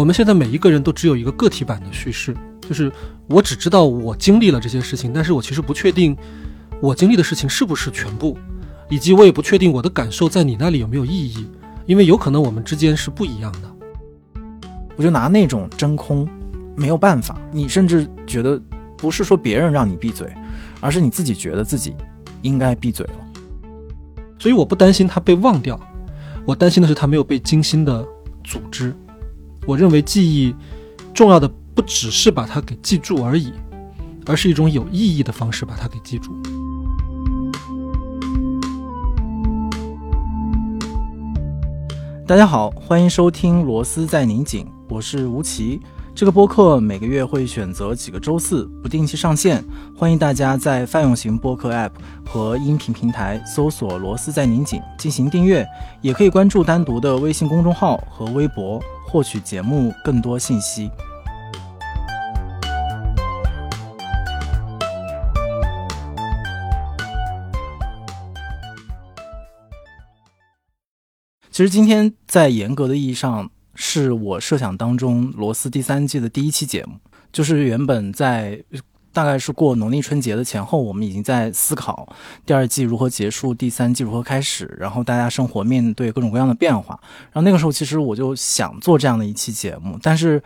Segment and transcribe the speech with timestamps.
[0.00, 2.90] 我们现在每一个人都只有一个个体版的叙事，就是
[3.28, 6.16] 我只知道我经历了这些事情，但是我其实不确定
[6.80, 8.34] 我经历的事情是不是全部，
[8.88, 11.46] 以及我也不确定我的感受在你那里有没有意义，
[11.84, 14.40] 因为有可能我们之间是不一样的。
[14.96, 16.26] 我就拿那种真空，
[16.74, 18.58] 没有办法，你甚至觉得
[18.96, 20.32] 不是说别人让你闭嘴，
[20.80, 21.94] 而是你自己觉得自己
[22.40, 23.60] 应该闭嘴了。
[24.38, 25.78] 所以我不担心他被忘掉，
[26.46, 28.02] 我担心的是他没有被精心的
[28.42, 28.96] 组织。
[29.66, 30.54] 我认为记忆
[31.12, 33.52] 重要的不只是把它给记住而已，
[34.24, 36.34] 而是一种有意义的方式把它给记住。
[42.26, 45.80] 大家好，欢迎收听《螺丝在拧紧》，我是吴奇。
[46.12, 49.64] 这个播客每个月会选择几个周四不定期上线，
[49.96, 51.92] 欢迎大家在泛用型播客 App
[52.24, 55.66] 和音频平台搜索“螺丝在拧紧”进行订阅，
[56.02, 60.90] 也可以关注单独的微信公众号和微博获取节目更多信息。
[71.50, 73.50] 其实今天在严格的意义上。
[73.82, 76.98] 是我设想当中《罗斯》第三季的第一期节目，
[77.32, 78.62] 就是原本在
[79.12, 86.98] 大概是过农历春节的前后，我们已经在思考第二季如何结束，第三季如何开始，然后大家生活面对各种各样的变化。
[87.32, 90.42] 然后那个时候，其实我就想做这样的一期节目，但是，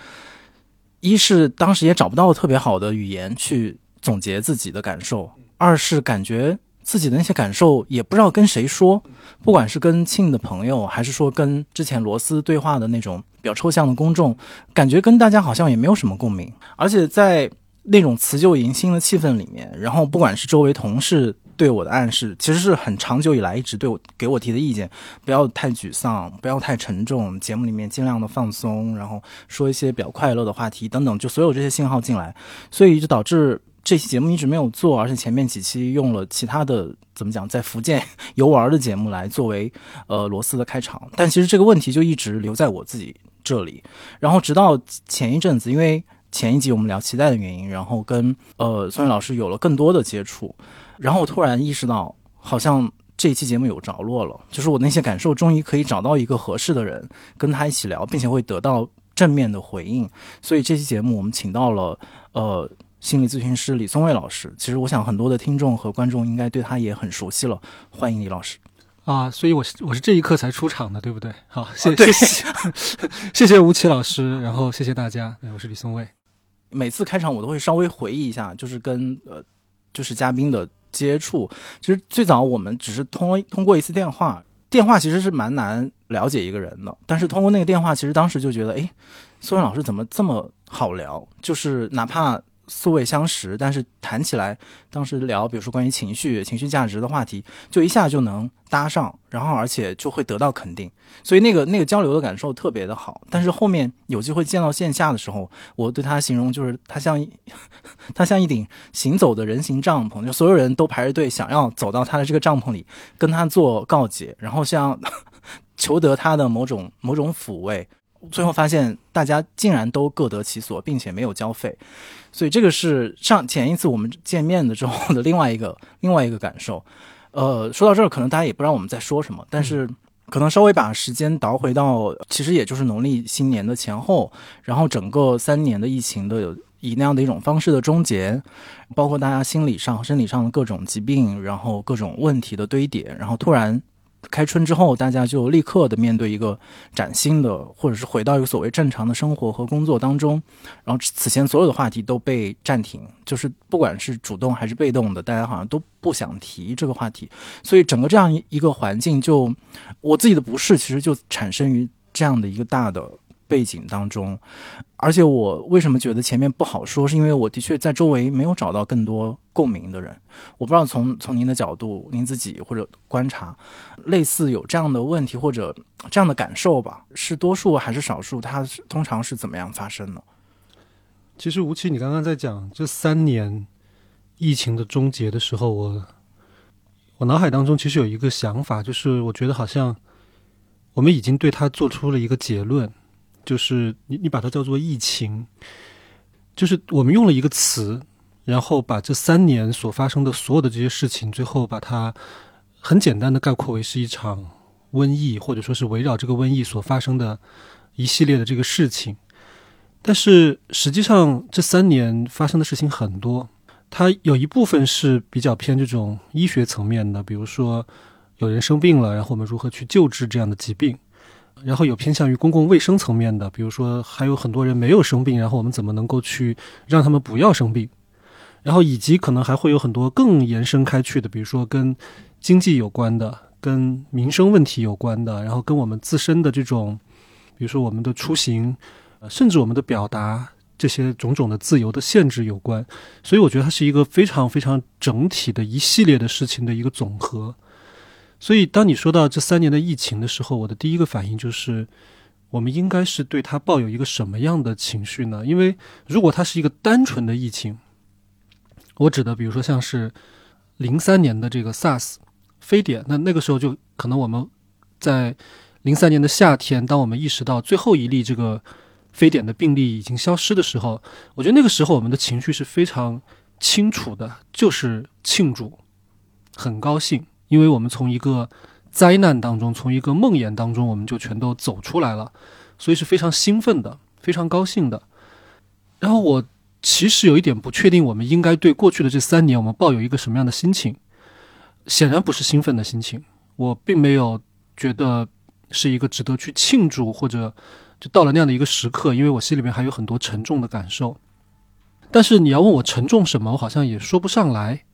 [1.01, 6.59] 一是当时也找不到特别好的语言去总结自己的感受，二是感觉。
[6.87, 9.03] 自己的那些感受也不知道跟谁说，
[9.43, 14.37] 不管是跟亲的朋友，还是说跟之前罗斯对话的那种比较抽象的公众，
[14.75, 16.53] 感觉跟大家好像也没有什么共鸣。
[16.77, 17.51] 而且在
[17.85, 24.91] 那种辞旧迎新的气氛里面，然后不管是周围同事对我的暗示，其实是很长久以来一直对我给我提的意见，
[25.25, 32.35] 不要太沮丧，不要太沉重，节目里面尽量的放松，然后说一些比较快乐的话题等等，就所有这些信号进来，
[32.71, 33.61] 所以就导致。
[33.87, 38.03] 这期节目一直没有做，而且前面几期用了其他的怎么讲，在福建
[38.35, 39.71] 游玩的节目来作为
[40.07, 43.85] 呃罗斯的开场，但其实这个问题就一直留在我自己这里。
[44.21, 46.03] 然后直到前一阵子，因为
[46.35, 50.53] 前一集我们聊期待的原因，然后跟呃宋宇老师有了更多的接触，
[50.99, 57.09] 然后我突然意识到，好像这一期节目有着落了，就是我那些感受终于可以找到一个合适的人
[57.39, 60.11] 跟他一起聊，并且会得到正面的回应。
[60.43, 61.97] 所以这期节目我们请到了
[62.33, 62.69] 呃。
[63.01, 67.61] 心理咨询师李松蔚老师，其实我想很多的听众和观众应该对他也很熟悉了。
[67.91, 68.57] 欢迎李老师
[69.05, 69.31] 啊！
[69.31, 71.31] 所以我是我是这一刻才出场的，对不对？
[71.47, 75.37] 好，谢谢谢谢谢谢吴奇老师，然后谢谢大家。
[75.53, 76.09] 我是李松蔚。
[76.75, 79.43] 每次开场我都会稍微回忆一下，就是跟呃
[79.93, 81.49] 就是嘉宾的接触。
[81.81, 86.95] 其实最早我们只是通通过一次电话，电话其实是蛮难了解一个人的。
[87.07, 88.91] 但是通过那个电话，其实当时就觉得，哎，
[89.41, 91.27] 松蔚老师怎么这么好聊？
[91.41, 92.41] 就是哪怕。
[92.67, 94.57] 素未相识，但是谈起来，
[94.91, 100.91] 当时聊，比如说关于情绪、情绪价值的话题，就一下就能搭上，然后而且就会得到肯定，
[101.23, 103.21] 所以那个那个交流的感受特别的好。
[103.31, 107.25] 但是后面有机会见到线下的时候，我对他形容就是他像
[108.15, 112.87] 他像一顶行走的人形帐篷，就所有人都排着队想要走到他的这个帐篷里
[113.19, 114.99] 跟他做告解，然后像
[115.77, 117.89] 求得他的某种某种抚慰。
[118.31, 121.77] 最后发现，大家竟然都各得其所，并且没有交费，
[122.33, 126.85] 所以这个是上前一次我们见面的之后的另外一个 另外一个感受。
[127.33, 129.89] 呃，说到这儿，可能大家也不知道我们在说什么，但是
[130.31, 134.31] 可能稍微把时间倒回到，其实也就是农历新年的前后，
[134.63, 138.43] 然后整个三年的疫情的以那样的一种方式的终结，
[138.95, 143.83] 包括大家心理上、生理上的各种疾病，然后各种问题的堆叠，然后突然。
[144.31, 146.59] 开春之后，大家就立刻的面对一个
[146.95, 150.43] 崭新的，或者是回到一个所谓正常的生活和工作当中，
[150.85, 157.29] 然后此前所有的话题都被暂停，就是不管是主动还是被动的，大家好像都不想提这个话题，
[157.63, 159.55] 所以整个这样一个环境，就
[160.01, 163.11] 我自己的不适，其实就产生于这样的一个大的。
[163.47, 164.39] 背景当中，
[164.97, 170.17] 而且我为什么觉得前面不好说，是因为我的确在周围没有找到更多共鸣的人。
[170.59, 173.57] 我不知道从从您的角度，您自己或者观察，
[174.07, 175.75] 类似有这样的问题或者
[176.11, 178.41] 这样的感受吧，是多数还是少数？
[178.41, 180.23] 它通常是怎么样发生的？
[181.37, 183.67] 其实吴奇，你刚刚在讲这三年
[184.39, 186.07] 疫情的终结的时候，我
[187.19, 189.95] 我脑海当中其实有一个想法，就是我觉得好像
[190.95, 192.91] 我们已经对他做出了一个结论。
[193.45, 195.47] 就是你，你把它叫做疫情，
[196.57, 198.01] 就是我们用了一个词，
[198.45, 202.15] 然后把这三年所发生的所有的这些事情，最后把它
[202.81, 204.51] 很简单的概括为是一场
[204.93, 207.39] 瘟疫，或者说是围绕这个瘟疫所发生的
[207.97, 209.17] 一系列的这个事情。
[210.03, 213.49] 但是实际上这三年发生的事情很多，
[213.89, 217.87] 它有一部分是比较偏这种医学层面的，比如说
[218.39, 220.95] 有人生病了，然后我们如何去救治这样的疾病；
[221.65, 226.57] 然后有偏向于公共卫生层面的，比如说还有很多人没有生病，然后我们怎么能够去
[226.87, 227.89] 让他们不要生病；
[228.63, 231.97] 然后以及可能还会有很多更延伸开去的，比如说跟
[232.41, 236.99] 经济有关的、跟民生问题有关的，然后跟我们自身的这种，
[237.57, 238.77] 比如说我们的出行。
[239.31, 240.47] 甚至我们的表达
[240.77, 242.85] 这些种种的自由的限制有关，
[243.23, 247.55] 所以我觉得它是一个非常非常整体的一系列的事情的一个总和。
[248.39, 251.87] 所以当你说到这三年的疫情的时候，我的第一个反应就是，
[252.51, 255.45] 我们应该是对它抱有一个什么样的情绪呢？
[255.45, 255.77] 因为
[256.07, 257.79] 如果它是一个单纯的疫情，
[258.97, 260.13] 我指的比如说像是
[260.77, 262.17] 零三年的这个 SARS
[262.61, 264.49] 非典，那那个时候就可能我们
[265.01, 265.35] 在
[265.83, 268.63] 零三年的夏天，当我们意识到最后一例这个。
[269.15, 271.01] 非典的病例已经消失的时候，
[271.37, 273.23] 我觉得那个时候我们的情绪是非常
[273.61, 275.79] 清楚的，就是庆祝，
[276.57, 278.49] 很高兴，因为我们从一个
[278.91, 282.33] 灾难当中，从一个梦魇当中，我们就全都走出来了，
[282.79, 285.03] 所以是非常兴奋的，非常高兴的。
[286.01, 286.45] 然后我
[286.83, 290.97] 其实有一点不确定，我们应该对过去的这三年我们抱有一个什么样的心情？
[291.87, 293.25] 显然不是兴奋的心情，
[293.57, 294.41] 我并没有
[294.77, 295.29] 觉得
[295.71, 297.55] 是一个值得去庆祝或者。
[298.01, 301.17] 就到了那样的一个时刻，因为我心里面还有很多沉重的感受。
[302.11, 304.85] 但是你要问我沉重什么，我好像也说不上来。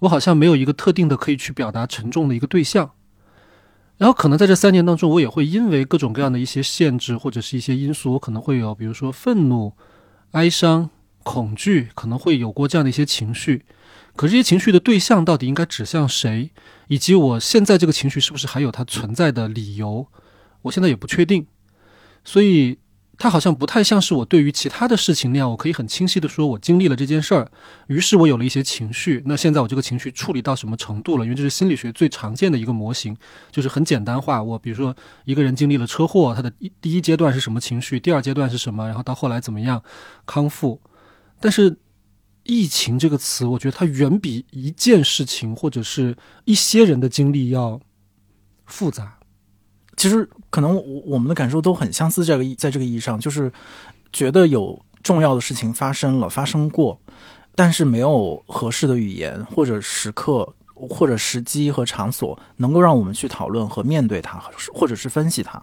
[0.00, 2.92] 我好像没有一个特定的可以去表达沉重的一个对象。
[3.98, 9.72] 然后可能在这三年当中，我也会因为各种各样的一些限制或者是一些因素，我可能会有，比如说愤怒、
[10.32, 10.90] 哀伤、
[11.22, 13.64] 恐惧，可能会有过这样的一些情绪。
[14.14, 16.50] 可这些情绪的对象到底应该指向谁，
[16.88, 20.06] 以及我现在这个情绪是不是还有它存在的理由，
[20.62, 21.46] 我现在也不确定。
[22.22, 22.78] 所以，
[23.18, 27.50] 它好像不太像是我对于其他的事情那样，我可以很清晰的说，我经历了这件事儿，
[27.86, 29.22] 于是我有了一些情绪。
[29.24, 31.24] 那现在我这个情绪处理到什么程度了？
[31.24, 33.16] 因为这是心理学最常见的一个模型，
[33.50, 34.42] 就是很简单化。
[34.42, 37.98] 我比如说，一个人经历了车祸，他的第一阶段是什么情绪？
[37.98, 38.86] 第二阶段是什么？
[38.86, 39.82] 然后到后来怎么样
[40.26, 40.80] 康复？
[41.40, 41.78] 但是，
[42.42, 47.80] 疫情这个词，我觉得它远比一件事情或者是一些人的经历要
[48.66, 49.15] 复杂。
[49.96, 53.50] 其实可能我我们的感受都很相似，这个意在这个意义上，就是
[54.12, 57.00] 觉得有重要的事情发生了，发生过，
[57.54, 64.38] 但是没有合适的语言或者时刻或者时机和场所能够让我们去讨论和面对它，
[64.74, 65.62] 或者是分析它，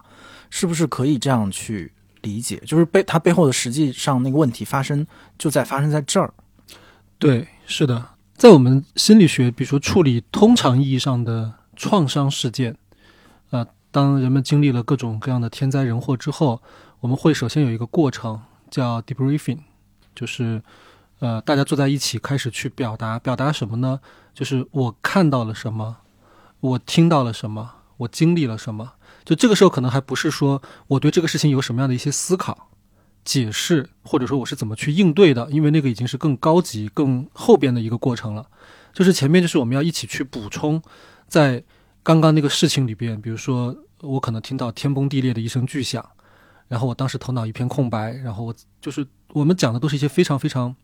[0.50, 1.92] 是不是可以这样去
[2.22, 2.60] 理解？
[2.66, 5.06] 就是背它背后的实际上那个问题发生
[5.38, 6.32] 就在发生在这儿。
[7.18, 8.04] 对，是的，
[8.36, 12.76] 在我们心理学，比如说处理通常意义上的创伤事件，
[13.94, 16.60] 当人们经历了各种各样的天灾人祸之后，
[16.98, 19.60] 我们会首先有一个过程叫 debriefing，
[20.16, 20.60] 就是，
[21.20, 24.00] 呃，大家坐在一起开始去表达，表达什么呢？
[24.34, 25.98] 就是我看到了什么，
[26.58, 28.94] 我听到了什么，我经历了什么。
[29.24, 32.70] 就这个时候可能还不是说我对这个事情有什么样的一些思考、
[33.24, 38.48] 解释，或者说我是怎么去应对的，因为那个已经是更高级、更后边的一个过程了。
[38.92, 40.82] 就是前面就是我们要一起去补充，
[41.28, 41.62] 在。
[42.04, 46.06] 刚刚那个事情里边，比如说我可能听到天崩地裂的一声巨响，
[46.68, 50.76] 然后我当时头脑一片空白，然后我就是我们讲的都是一些非常非常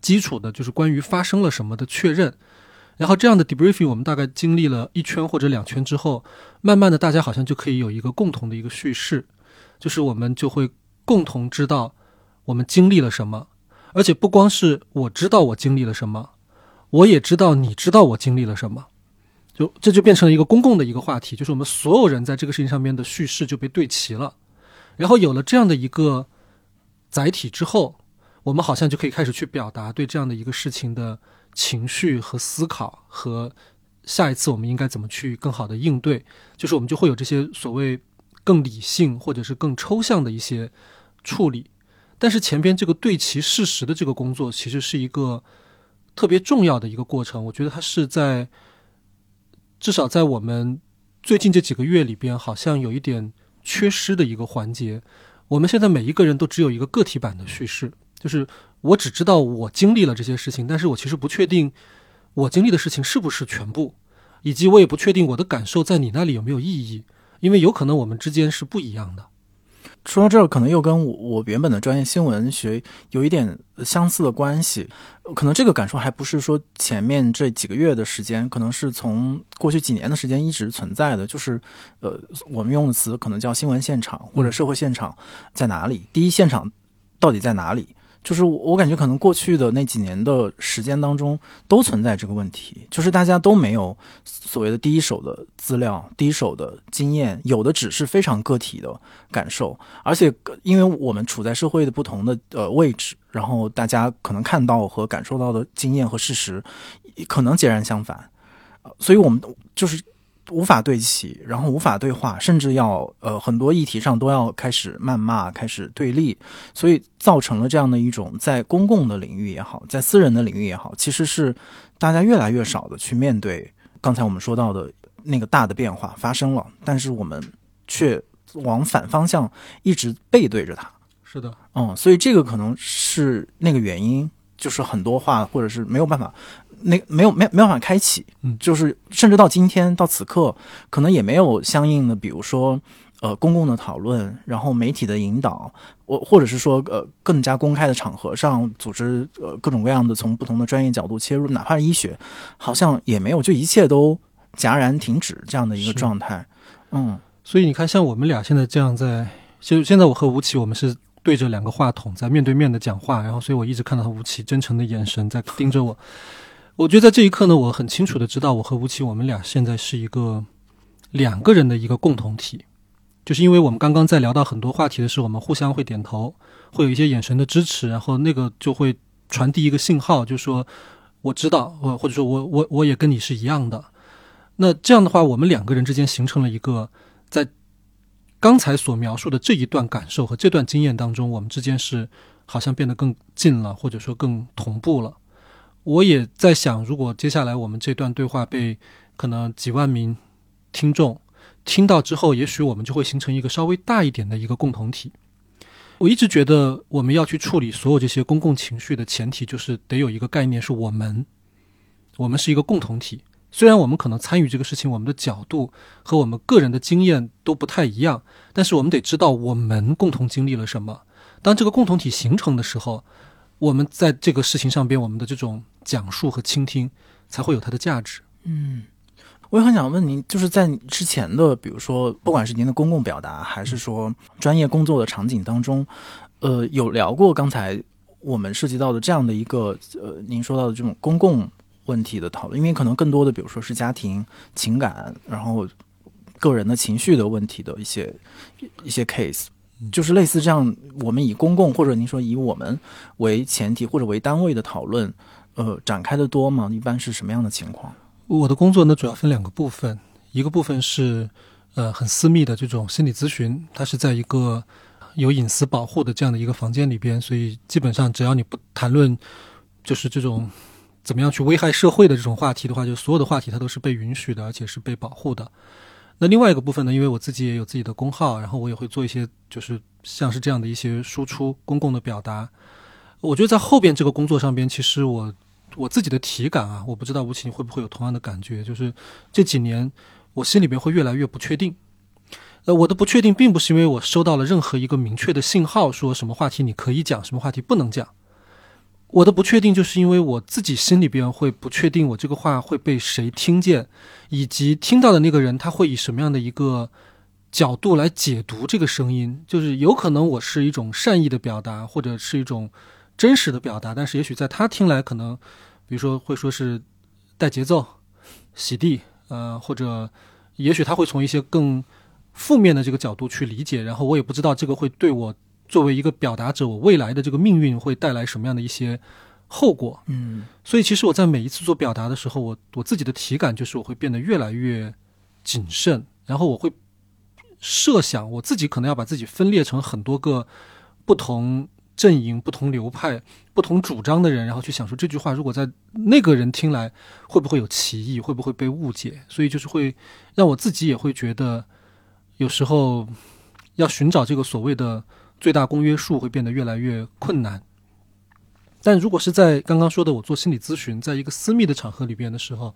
[0.00, 2.34] 基础的，就是关于发生了什么的确认。
[2.96, 6.24] 然后这样的 debriefing 我们大概经历了一圈或者两圈之后，
[6.60, 9.24] 慢慢的大家好像就可以有一个共同的一个叙事，
[9.78, 10.68] 就是我们就会
[11.04, 11.94] 共同知道
[12.46, 13.46] 我们经历了什么，
[13.92, 16.30] 而且不光是我知道我经历了什么，
[16.90, 18.86] 我也知道你知道我经历了什么。
[19.56, 24.36] 就这就变成了一个公共的一个话题，就是我们所有人在这个事情上面的叙事就被对齐了，
[24.96, 26.26] 然后有了这样的一个
[27.08, 27.98] 载体之后，
[28.42, 31.18] 我们好像就可以开始去表达对这样的一个事情的
[31.54, 33.50] 情绪和思考，和
[34.04, 36.26] 下一次我们应该怎么去更好的应对，
[36.58, 37.98] 就是我们就会有这些所谓
[38.44, 40.70] 更理性或者是更抽象的一些
[41.24, 41.70] 处理，
[42.18, 45.42] 但是前边这个对齐事实的这个工作，其实是一个
[46.14, 48.46] 特别重要的一个过程，我觉得它是在。
[49.78, 50.80] 至少在我们
[51.22, 55.02] 最近这几个月里边，好像有一点缺失的一个环节。
[55.48, 58.46] 我们现在每一个人都只有一个个体版的叙事，就是
[58.80, 61.70] 我只知道我经历了这些事情，但是我其实不确定
[62.34, 63.94] 我经历的事情是不是全部，
[64.42, 67.04] 以及我也不确定我的感受在你那里有没有意义，
[67.40, 69.26] 因为有可能我们之间是不一样的。
[70.06, 74.88] 说到这儿，可能又跟我我原本的专业新闻学有一点相似的关系。
[75.34, 81.26] 可能这个感受还不是说前面这几个月的时间，可能是从过去几年的时间一直存在的。
[81.26, 81.60] 就是，
[81.98, 82.16] 呃，
[82.48, 85.16] 我们用的词可能叫新闻现场或者社会现场
[85.52, 86.06] 在哪里？
[86.12, 86.70] 第一，现场
[87.18, 87.95] 到底在哪里？
[88.26, 106.60] 就是我我感觉可能过去的那几年的时间当中都存在这个问题，就是大家都没有所谓的第一手的资料、第一手的经验，有的只是非常个体的感受，而且因为我们处在社会的不同的呃位置，然后大家可能看到和感受到的经验和事实
[107.28, 108.28] 可能截然相反，
[108.98, 109.40] 所以我们
[109.76, 110.02] 就是。
[110.50, 116.36] 无法对齐，然后无法对话，甚至要呃很多议题上都要开始谩骂，开始对立，
[116.72, 121.54] 所以造成了这样的一种在公共的领域也好，在私人的领域也好，其实是
[121.98, 127.42] 大家越来越少的去面对刚才我们说到的那个大的变化发生了，但是我们
[127.88, 128.22] 却
[128.54, 129.50] 往反方向
[129.82, 130.88] 一直背对着它。
[131.24, 136.32] 是的，嗯，所以这个可能是那个原因，就是很多话或者是没有办法。
[136.82, 140.54] 那没有没没办法开启，嗯，就是甚至到今天到此刻，
[140.90, 142.80] 可能也没有相应的，比如说，
[143.20, 145.72] 呃，公共的讨论，然后媒体的引导，
[146.04, 152.18] 我或者是说，呃，更加公开的场合上组织，呃，各种各样的从不同的专业角度切入，哪怕是医学，
[152.56, 154.18] 好像也没有，就一切都
[154.56, 156.46] 戛然停止这样的一个状态，
[156.90, 159.26] 嗯，所以你看，像我们俩现在这样在，
[159.60, 165.96] 就现在我和吴奇，我们是对着两个话筒在面对面的讲话，然后，所以我一直看到吴奇真诚的眼神在盯着我。
[166.76, 170.44] 我觉得在这一刻呢，我很清楚的知道，我和吴奇，我们俩现在是一个
[171.10, 172.66] 两个人的一个共同体，
[173.24, 176.34] 就是因为我们刚刚在聊到很多话题的时候，我们互相会点头，
[176.70, 178.94] 会有一些眼神的支持，然后那个就会
[179.30, 180.66] 传递一个信号，就说
[181.22, 183.82] 我知道，或或者说我我我也跟你是一样的。
[184.56, 186.90] 那这样的话，我们两个人之间形成了一个
[187.30, 187.48] 在
[188.38, 192.06] 刚才所描述的这一段感受和这段经验当中，我们之间是
[192.44, 195.16] 好像变得更近了，或者说更同步了。
[195.86, 198.76] 我也在想，如果接下来我们这段对话被
[199.16, 200.16] 可能几万名
[200.72, 201.20] 听众
[201.64, 205.12] 听到之后，也许我们就会形成一个稍微大一点的一个共同体。
[205.98, 211.24] 我一直觉得，我们要去处理所有这些公共情绪的前提，就是得有一个概念，是我们，
[212.16, 213.22] 我们是一个共同体。
[213.52, 221.02] 虽然我们可能参与这个事情，我们的角度和我们个人的经验都不太一样，但是我们得知道我们共同经历了什么。
[221.42, 223.04] 当这个共同体形成的时候，
[223.58, 225.62] 我们在这个事情上边，我们的这种。
[225.86, 226.90] 讲述和倾听
[227.28, 228.20] 才会有它的价值。
[228.42, 228.82] 嗯，
[229.50, 235.86] 我也很想问您，就是在之前的，比如说，不管是您的公共表达，还是说专业工作的场景当中，
[236.40, 237.80] 呃，有聊过刚才
[238.18, 241.48] 我们涉及到的这样的一个呃，您说到的这种公共
[241.84, 245.68] 问题的讨论，因为可能更多的，比如说是家庭情感，然后
[246.40, 248.12] 个人的情绪的问题的一些
[248.82, 249.46] 一些 case，
[249.92, 252.78] 就是类似这样，我们以公共或者您说以我们
[253.18, 255.12] 为前提或者为单位的讨论。
[255.58, 256.68] 呃，展开的多吗？
[256.70, 257.90] 一般是什么样的情况？
[258.26, 259.98] 我的工作呢，主要分两个部分，
[260.32, 261.30] 一个部分是
[261.76, 264.62] 呃很私密的这种心理咨询，它是在一个
[265.14, 269.16] 有隐私保护的这样的一个房间里边，所以基本上只要你不谈论
[269.82, 270.46] 就是这种
[271.02, 275.50] 怎么样去危害社会的这种话题的话，就所有的话题它都是被允许的，而且是被保护的。
[276.18, 282.48] 那另外一个部分呢，因为我自己也有自己的公号，然后我也会做一些就是像是这样的一些输出公共的表达。
[283.20, 285.34] 我觉得在后边这个工作上边，其实我。
[285.74, 288.94] 我自己的体感啊，我不知道吴奇你会不会有同样的感觉，就是
[289.30, 289.92] 这几年
[290.32, 291.76] 我心里边会越来越不确定。
[292.64, 298.08] 呃，我的不确定并不是因为我收到了任何一个明确的信号，说什么话题你可以讲，什么话题不能讲。
[299.08, 303.88] 我的不确定就是因为我自己心里边会不确定，我这个话会被谁听见，
[304.28, 306.90] 以及听到的那个人他会以什么样的一个
[307.50, 309.44] 角度来解读这个声音。
[309.46, 312.70] 就是有可能我是一种善意的表达，或者是一种
[313.16, 315.38] 真实的表达，但是也许在他听来可能。
[315.88, 316.82] 比如说，会说是
[317.38, 317.86] 带节奏、
[318.56, 320.10] 洗地，呃，或者
[320.56, 321.84] 也许他会从一些更
[322.32, 325.32] 负面的这个角度去理解，然后我也不知道这个会对我
[325.68, 328.98] 作为一个表达者，我未来的这个命运会带来什么样的一些
[329.46, 330.00] 后果。
[330.06, 334.94] 嗯，所以其实我在每一次做表达的时候，我我自己的体感就是我会变得越来越
[335.44, 336.72] 谨慎，然后我会
[337.58, 340.46] 设想我自己可能要把自己分裂成很多个
[341.04, 341.68] 不同。
[341.96, 343.22] 阵营不同流派、
[343.54, 346.92] 不同主张的人，然后去想说这句话，如果在那个人听来，
[347.26, 348.20] 会不会有歧义？
[348.20, 349.22] 会不会被误解？
[349.30, 349.96] 所以就是会
[350.34, 351.64] 让我自己也会觉得，
[352.36, 353.08] 有时候
[353.76, 355.02] 要寻找这个所谓的
[355.40, 357.62] 最大公约数，会变得越来越困难。
[358.82, 362.74] 但如果是在刚刚说的我做心理咨询，在一个私密的场合里边的时候，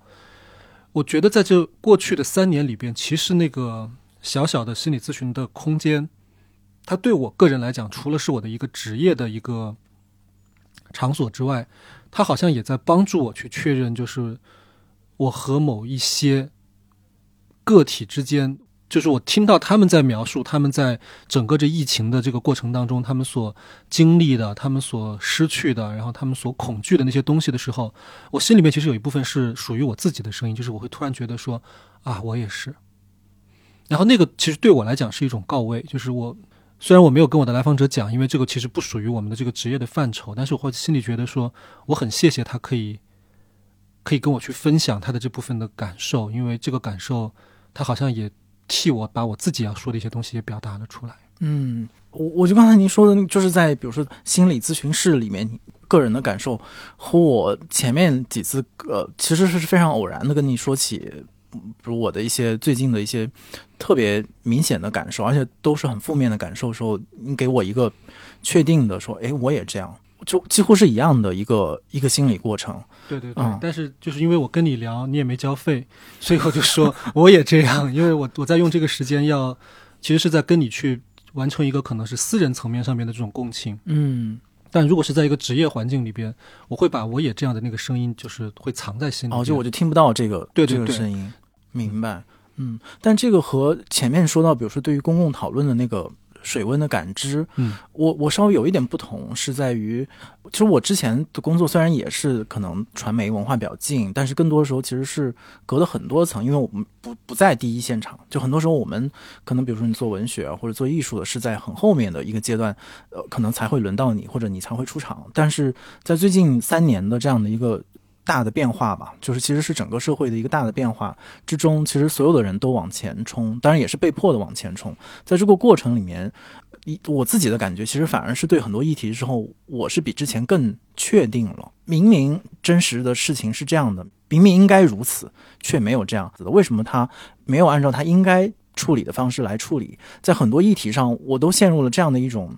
[0.93, 3.91] 我觉得在这过去的三年里边，其实那个
[4.21, 6.09] 小小的心理咨询的空间。
[6.85, 9.77] 它对我个人来讲，除了是我的一个职业的一个
[10.93, 11.69] 场所之外，
[12.11, 14.39] 它好像也在帮助我去确认，就是
[15.17, 16.51] 我和某一些
[17.63, 18.59] 个体之间
[18.91, 23.55] 就是我听到他们在描述他们在整个这疫情的这个过程当中，他们所
[23.89, 27.95] 经历的、他们所失去的，然后他们所恐惧的那些东西的时候，
[28.33, 31.63] 我心里面其实有一部分是属于我自己的声音，就是我会突然觉得说
[32.03, 32.75] 啊，我也是。
[33.89, 36.37] 然后那个其实对我来讲是一种告慰，就是我
[36.81, 41.55] 虽然我没有跟我的来访者讲，因为这个其实不属于我们的这个职业的范畴，但是我会心里觉得说
[41.87, 42.99] 我很谢谢他可以
[44.03, 47.33] 可以跟我去分享他的这部分的感受，因为这个感受
[47.73, 48.29] 他好像也。
[48.71, 51.13] 替我把我自己要说的一些东西也表达了出来。
[51.41, 55.59] 嗯，我我就刚才您说的，就是在比如说心理咨询室里面，
[55.89, 56.59] 个人的感受
[56.97, 60.99] 和我前面几次呃，其实是非常偶然的跟你说起，
[61.51, 63.29] 比如我的一些最近的一些
[63.79, 67.93] 特别明显的感受，而且都是很负面的感受时候，你给我一个
[68.43, 69.93] 确定的说，哎，我也这样。
[70.27, 73.59] 就几乎是一样的一个一个心理过程，对对对。
[73.61, 75.87] 但是就是因为我跟你聊，你也没交费，
[76.21, 79.57] 所以我就说我也这样，因为我我在用这个时间要，
[80.01, 81.01] 其实是在跟你去
[81.33, 83.79] 完成一个可能是私人层面上面的这种共情。
[83.87, 84.41] 嗯。
[84.71, 86.35] 但如果是在一个职业环境里边，
[86.69, 89.35] 我会把我也这样的那个声音，就是会藏在心里。
[89.35, 91.33] 哦，就我就听不到这个对这个声音，
[91.73, 92.23] 明白。
[92.57, 92.79] 嗯。
[93.01, 96.11] 但这个和前面说到，比如说对于公共讨论的那个。
[96.43, 100.07] 水温的感知，嗯，我我稍微有一点不同，是在于，
[100.51, 105.35] 其实我之前的工作虽然也是可能传媒文化比较近，但是更多的时候其实是
[105.67, 109.11] 隔了很多层，因为我们不不在第一现场，就很多时候我们
[109.45, 112.75] 可能比如说你做文学或者做艺术的，是在很后面的一个阶段，
[113.11, 117.83] 呃，可能才会轮到你，或者你才会出场，但是在最近三年的这样的一个。
[118.31, 124.97] 大的变化吧，就是其实是整个社会的一个大的变化之中，其实所有的人都往前冲，当然也是被迫的往前冲。
[125.25, 126.33] 在这个过程里面，
[126.85, 131.73] 一我自己的感觉，其实反而是对很多议题之后，我是比之前更确定了。
[131.87, 136.51] 明明真实的事情是这样的，明明应该如此，却没有这样子的。
[136.51, 137.11] 为什么他
[137.47, 139.99] 没有按照他应该处理的方式来处理？
[140.23, 142.57] 在很多议题上，我都陷入了这样的一种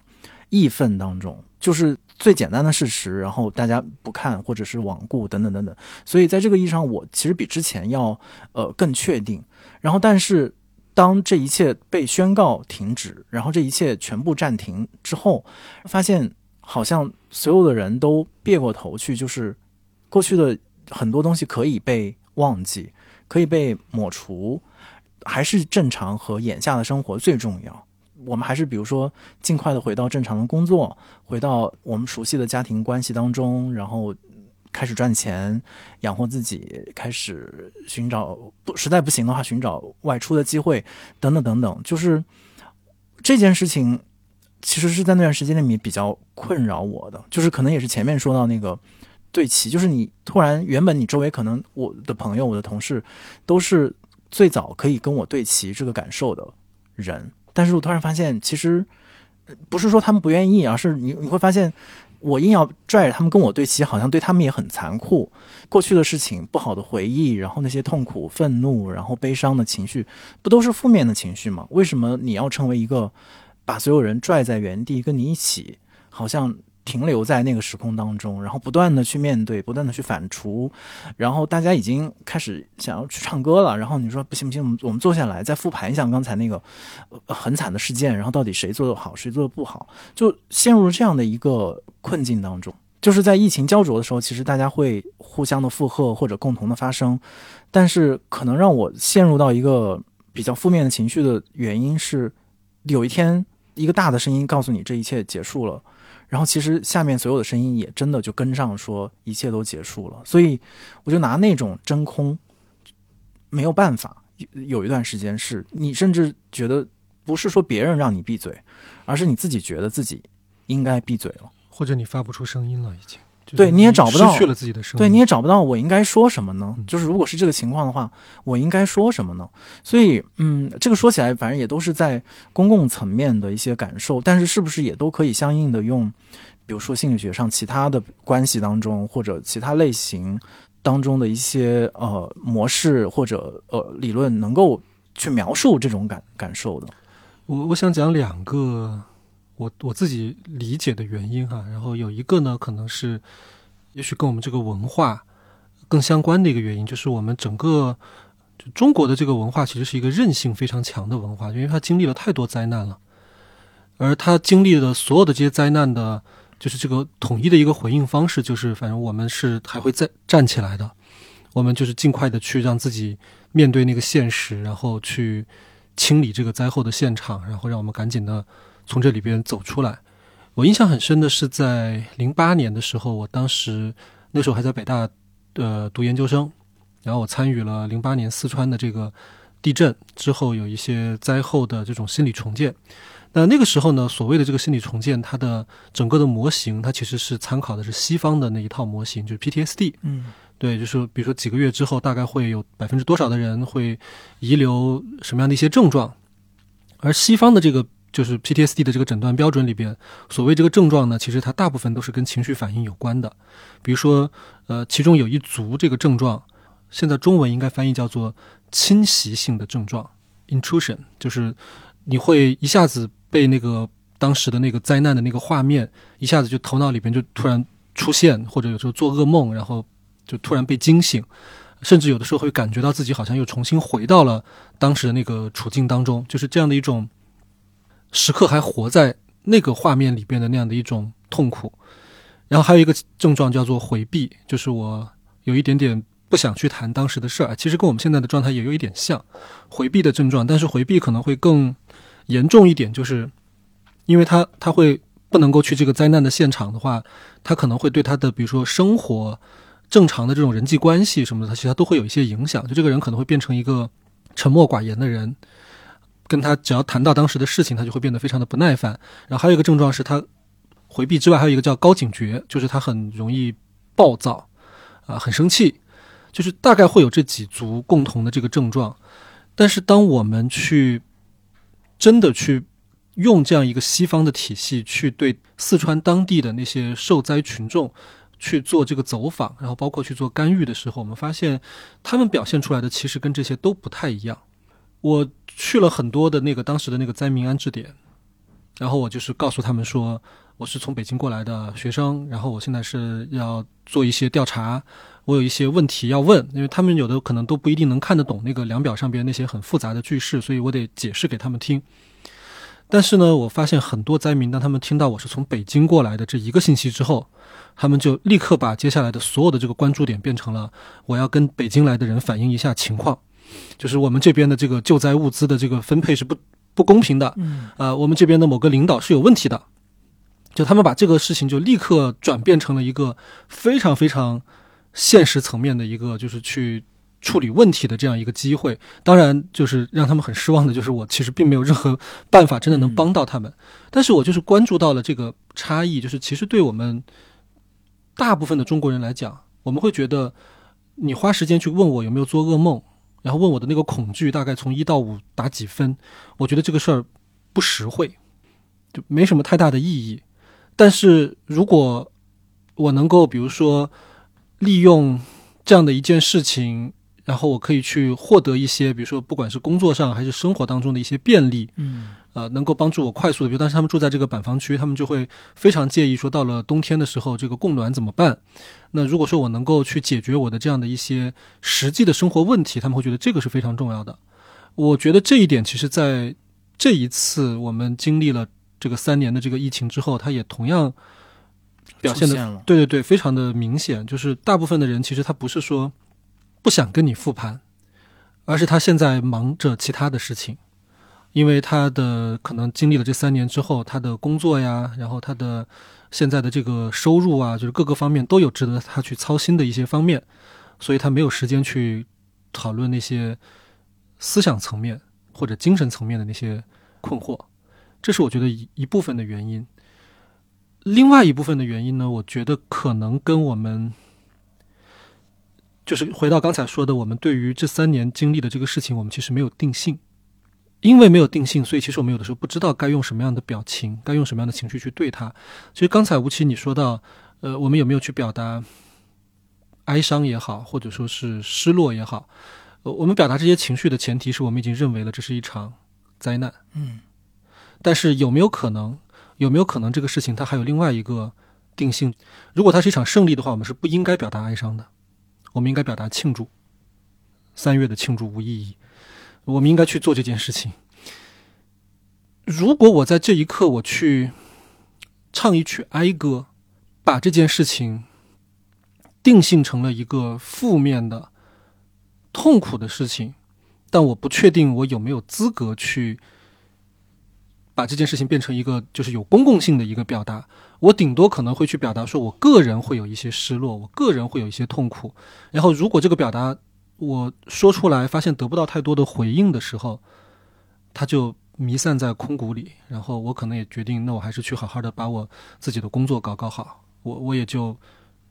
[0.50, 1.96] 义愤当中，就是。
[2.22, 8.18] 最简单的事实，然后大家不看或者是罔顾等等等等，所以在这个意义上，我其实比之前要
[8.52, 9.42] 呃更确定。
[9.80, 10.54] 然后，但是
[10.94, 15.44] 当这一切被宣告停止，然后这一切全部暂停之后，
[15.86, 19.56] 发现好像所有的人都别过头去，就是
[20.08, 20.56] 过去的
[20.90, 22.92] 很多东西可以被忘记，
[23.26, 24.62] 可以被抹除，
[25.24, 27.86] 还是正常和眼下的生活最重要。
[28.24, 34.14] 我们还是比如说尽快的回到正常的工作，回到我们熟悉的家庭关系当中，然后
[34.72, 35.60] 开始赚钱
[36.00, 40.84] 养活自己，开始寻找不实在不行的话寻找外出的机会，
[41.20, 41.80] 等等等等。
[41.84, 42.24] 就是
[43.22, 44.00] 这件事情，
[44.62, 48.78] 其实是在那段时间里面比较困扰我的，就是可能也是前面说到那个
[49.30, 53.02] 对齐，就是你突然原本你周围可能我的朋友、我的同事
[53.44, 53.94] 都是
[54.30, 56.48] 最早可以跟我对齐这个感受的
[56.94, 57.30] 人。
[57.52, 58.84] 但是我突然发现，其实
[59.68, 61.72] 不是说他们不愿意，而是你你会发现，
[62.20, 65.30] 我硬要拽着他们跟我对齐，好像对他们也很残酷。
[65.68, 70.06] 过去的事情、不好的回忆，然后那些痛苦、愤怒，然后悲伤的情绪，
[70.42, 71.66] 不都是负面的情绪吗？
[71.70, 73.10] 为什么你要成为一个
[73.64, 75.78] 把所有人拽在原地，跟你一起，
[76.10, 76.54] 好像？
[76.84, 80.70] 停留在那个时空当中，然后不断的去面对，不断的去反刍，
[81.16, 83.78] 然后大家已经开始想要去唱歌了。
[83.78, 86.60] 然后你说不行不行，我们我们坐下来再复盘一下刚才那个
[87.26, 92.74] 很惨的事件，然后到底谁做的好，谁做的不好，就陷入了这样的一个困境当中。
[93.00, 97.18] 就是在疫情焦灼的时候，其实大家会互相的附和或者共同的发声，
[97.70, 100.00] 但是可能让我陷入到一个
[100.32, 102.32] 比较负面的情绪的原因是，
[102.84, 105.82] 有一天一个大的声音告诉你这一切结束了。
[106.32, 110.22] 然后其实下面所有的声音也真的就跟上，说一切都结束了。
[110.24, 110.58] 所以
[111.04, 112.38] 我就拿那种真空，
[113.50, 114.24] 没有办法。
[114.52, 116.88] 有一段时间是你甚至觉得
[117.22, 118.58] 不是说别人让你闭嘴，
[119.04, 120.22] 而是你自己觉得自己
[120.68, 123.20] 应该闭嘴了，或者你发不出声音了，已经。
[123.44, 124.98] 对，你也找不到失去了自己的声音。
[124.98, 126.74] 对，你也找不到我应该说什么呢？
[126.86, 128.10] 就是如果是这个情况的话，
[128.44, 129.48] 我应该说什么呢？
[129.82, 136.10] 所以，嗯，这个说起来，反正也都是在公共层面的一些感受，但是是不是也都可以相应的用，
[136.64, 140.40] 比如说心理学上其他的关系当中，或者其他类型
[140.80, 144.80] 当中的一些呃模式或者呃理论，能够
[145.14, 146.86] 去描述这种感感受的？
[147.46, 149.02] 我我想讲两个。
[149.56, 153.20] 我我自己理解的原因哈，然后有一个呢，可能是
[153.92, 155.24] 也许跟我们这个文化
[155.88, 157.96] 更相关的一个原因，就是我们整个
[158.58, 162.98] 就中国的这个文化其实是一个韧性非常强的文化，因为它经历了太多灾难了，
[163.98, 166.22] 而它经历的所有的这些灾难的，
[166.58, 170.90] 就是这个统一的一个回应方式，就是反正我们是还会再站起来的，
[171.52, 173.18] 我们就是尽快的去让自己
[173.52, 175.44] 面对那个现实，然后去
[175.96, 178.44] 清理这个灾后的现场，然后让我们赶紧的
[178.86, 179.98] 从这里边走出来。
[180.54, 183.94] 我印象很深的是在零八年的时候，我当时
[184.32, 185.08] 那时候还在北大
[185.54, 186.50] 呃读研究生，
[187.02, 189.12] 然后我参与了零八年四川的这个
[189.62, 192.74] 地震之后有一些灾后的这种心理重建。
[193.32, 199.94] 那那个时候呢，所谓的这个心理重建，它的整个的模型，它其实是参考的是西方的那一套模型，就是 PTSD。
[200.02, 200.26] 嗯，
[200.58, 203.98] 对，就是比如说几个月之后，大概会有百分之多少的人会
[204.40, 206.14] 遗留什么样的一些症状，
[206.98, 209.96] 而西方的这个就是 PTSD 的这个诊断标准里边，
[210.28, 213.32] 所谓这个症状呢，其实它大部分都是跟情绪反应有关的。
[213.82, 214.30] 比如说，
[214.66, 216.42] 呃，其中有一组这个症状，
[216.90, 218.34] 现在中文应该翻译叫做
[218.70, 220.08] 侵袭性的症状
[220.48, 221.54] （intrusion），就是
[222.04, 223.08] 你会一下子。
[223.32, 229.82] 被那个当时的那个灾难的那个画面一下子就头脑里边就突然出现，或者有时候做噩梦，然后
[230.26, 231.24] 就突然被惊醒，
[231.80, 234.44] 甚至有的时候会感觉到自己好像又重新回到了
[234.78, 237.08] 当时的那个处境当中，就是这样的一种
[238.12, 241.72] 时刻还活在那个画面里边的那样的一种痛苦。
[242.48, 245.10] 然后还有一个症状叫做回避，就是我
[245.42, 249.24] 有一点点不想去谈当时的事儿，其实跟我们现在的状态也有一点像
[249.68, 251.74] 回避的症状，但是回避可能会更。
[252.26, 253.28] 严重一点，就是
[254.06, 254.98] 因为他他会
[255.28, 257.02] 不能够去这个灾难的现场的话，
[257.42, 259.38] 他可能会对他的比如说生活
[259.90, 262.64] 正常的这种人际关系什么的，他其实都会有一些影响。
[262.68, 263.90] 就这个人可能会变成一个
[264.36, 265.34] 沉默寡言的人，
[266.32, 268.98] 跟他只要谈到当时的事情，他就会变得非常的不耐烦。
[269.28, 270.24] 然后还有一个症状是他
[270.88, 273.54] 回避之外，还有一个叫高警觉，就是他很容易
[273.94, 274.48] 暴躁
[275.04, 275.78] 啊，很生气，
[276.32, 278.96] 就是大概会有这几组共同的这个症状。
[279.54, 281.02] 但是当我们去
[281.98, 282.64] 真的去
[283.16, 287.92] 用这样一个西方的体系去对四川当地的那些受灾群众
[288.38, 291.60] 去做这个走访，然后包括去做干预的时候，我们发现
[292.02, 294.38] 他们表现出来的其实跟这些都不太一样。
[295.02, 297.94] 我去了很多的那个当时的那个灾民安置点，
[298.78, 300.22] 然后我就是告诉他们说，
[300.56, 304.82] 我是从北京过来的学生，然后我现在是要做一些调查，
[305.26, 311.82] 我有一些问题要问，因为他们有的可能都不一定能看得懂那个量表上边那些很复杂的句式，所以我得解释给他们听。
[312.88, 317.26] 但是呢，我发现很多灾民，当他们听到我是从北京过来的这一个信息之后，
[317.74, 320.70] 他们就立刻把接下来的所有的这个关注点变成了
[321.06, 323.18] 我要跟北京来的人反映一下情况，
[323.78, 326.36] 就是我们这边的这个救灾物资的这个分配是不
[326.74, 329.62] 不公平的，嗯，呃，我们这边的某个领导是有问题的，
[330.54, 333.16] 就他们把这个事情就立刻转变成了一个
[333.48, 334.42] 非常非常
[334.92, 336.84] 现实层面的一个，就是去。
[337.24, 341.96] 处理问题的这样一个机会，当然就是让他们很失望的，就是我其实并没有任何
[342.30, 343.54] 办法真的能帮到他们。
[343.92, 347.00] 但是我就是关注到了这个差异，就是其实对我们
[348.16, 350.34] 大部分的中国人来讲，我们会觉得
[350.96, 352.82] 你花时间去问我有没有做噩梦，
[353.22, 355.96] 然后问我的那个恐惧大概从一到五打几分，
[356.36, 357.04] 我觉得这个事儿
[357.52, 358.16] 不实惠，
[358.92, 360.22] 就没什么太大的意义。
[360.76, 362.12] 但是如果
[362.74, 363.90] 我能够，比如说
[364.58, 365.20] 利用
[365.64, 366.92] 这样的一件事情。
[367.24, 373.48] 然后我可以去获得一些，比如说不管是工作上还是生活当中的一些便利，嗯，呃，能够帮助我快速的。
[373.48, 378.40] 比如当时他们住在这个板房区，他们就会非常介意说，到了冬天的时候，这个供暖怎么办？
[378.92, 384.18] 那如果说我能够去解决我的这样的一些实际的生活问题，他们会觉得这个是非常重要的。
[384.76, 386.34] 我觉得这一点，其实在
[386.78, 388.46] 这一次我们经历了
[388.78, 390.94] 这个三年的这个疫情之后，它也同样
[392.00, 394.06] 表现的，对对对，非常的明显。
[394.06, 395.92] 就是大部分的人其实他不是说。
[396.64, 397.58] 不想跟你复盘，
[398.44, 400.56] 而是他现在忙着其他的事情，
[401.32, 405.66] 因为他的可能经历了这三年之后，他的工作呀，然后他的
[406.12, 410.22] 现在的这个收入啊，就是各个方面都有值得他去操心的一些方面，
[410.78, 412.06] 所以他没有时间去
[412.52, 413.36] 讨论那些
[414.20, 415.00] 思想层面
[415.32, 416.62] 或者精神层面的那些
[417.00, 417.46] 困惑，
[418.00, 419.66] 这是我觉得一一部分的原因。
[420.84, 423.92] 另外一部分的原因呢，我觉得可能跟我们。
[425.84, 429.98] 就是回到刚才说的，我们对于这三年经历的这个事情，我们其实没有定性，
[430.82, 435.34] 因为没有定性，所以其实我们有的时候不知道该用什么样的表情，该用什么样的情绪去对他。
[435.72, 437.02] 其实刚才吴奇你说到，
[437.40, 438.62] 呃，我们有没有去表达
[439.86, 442.28] 哀伤也好，或者说是失落也好，
[442.82, 445.72] 呃，我们表达这些情绪的前提是我们已经认为了这是一场
[446.18, 447.00] 灾难，嗯，
[447.80, 448.98] 但是有没有可能，
[449.38, 451.32] 有没有可能这个事情它还有另外一个
[451.76, 452.12] 定性？
[452.54, 454.86] 如果它是一场胜利的话，我们是不应该表达哀伤的。
[455.52, 456.48] 我们应该表达庆祝，
[457.54, 458.76] 三月的庆祝无意义。
[459.44, 460.72] 我们应该去做这件事情。
[462.44, 464.32] 如果我在这一刻我去
[465.32, 466.46] 唱一曲哀歌，
[467.04, 468.04] 把这件事情
[469.22, 471.28] 定性成了一个负面的、
[472.32, 473.34] 痛苦的事情，
[473.90, 476.18] 但我不确定我有没有资格去
[477.74, 480.48] 把这件事情变成一个就是有公共性的一个表达。
[480.80, 485.14] 我顶多可能会去表达说，我个人会有一些失落，我个人会有一些痛苦。
[485.52, 486.56] 然后，如果这个表达
[487.04, 490.00] 我说出来，发现得不到太多的回应的时候，
[490.94, 492.70] 它就弥散在空谷里。
[492.86, 496.84] 然后，我可能也决定，那我还是去好好的把我自己的工作搞搞好。
[497.02, 497.76] 我我也就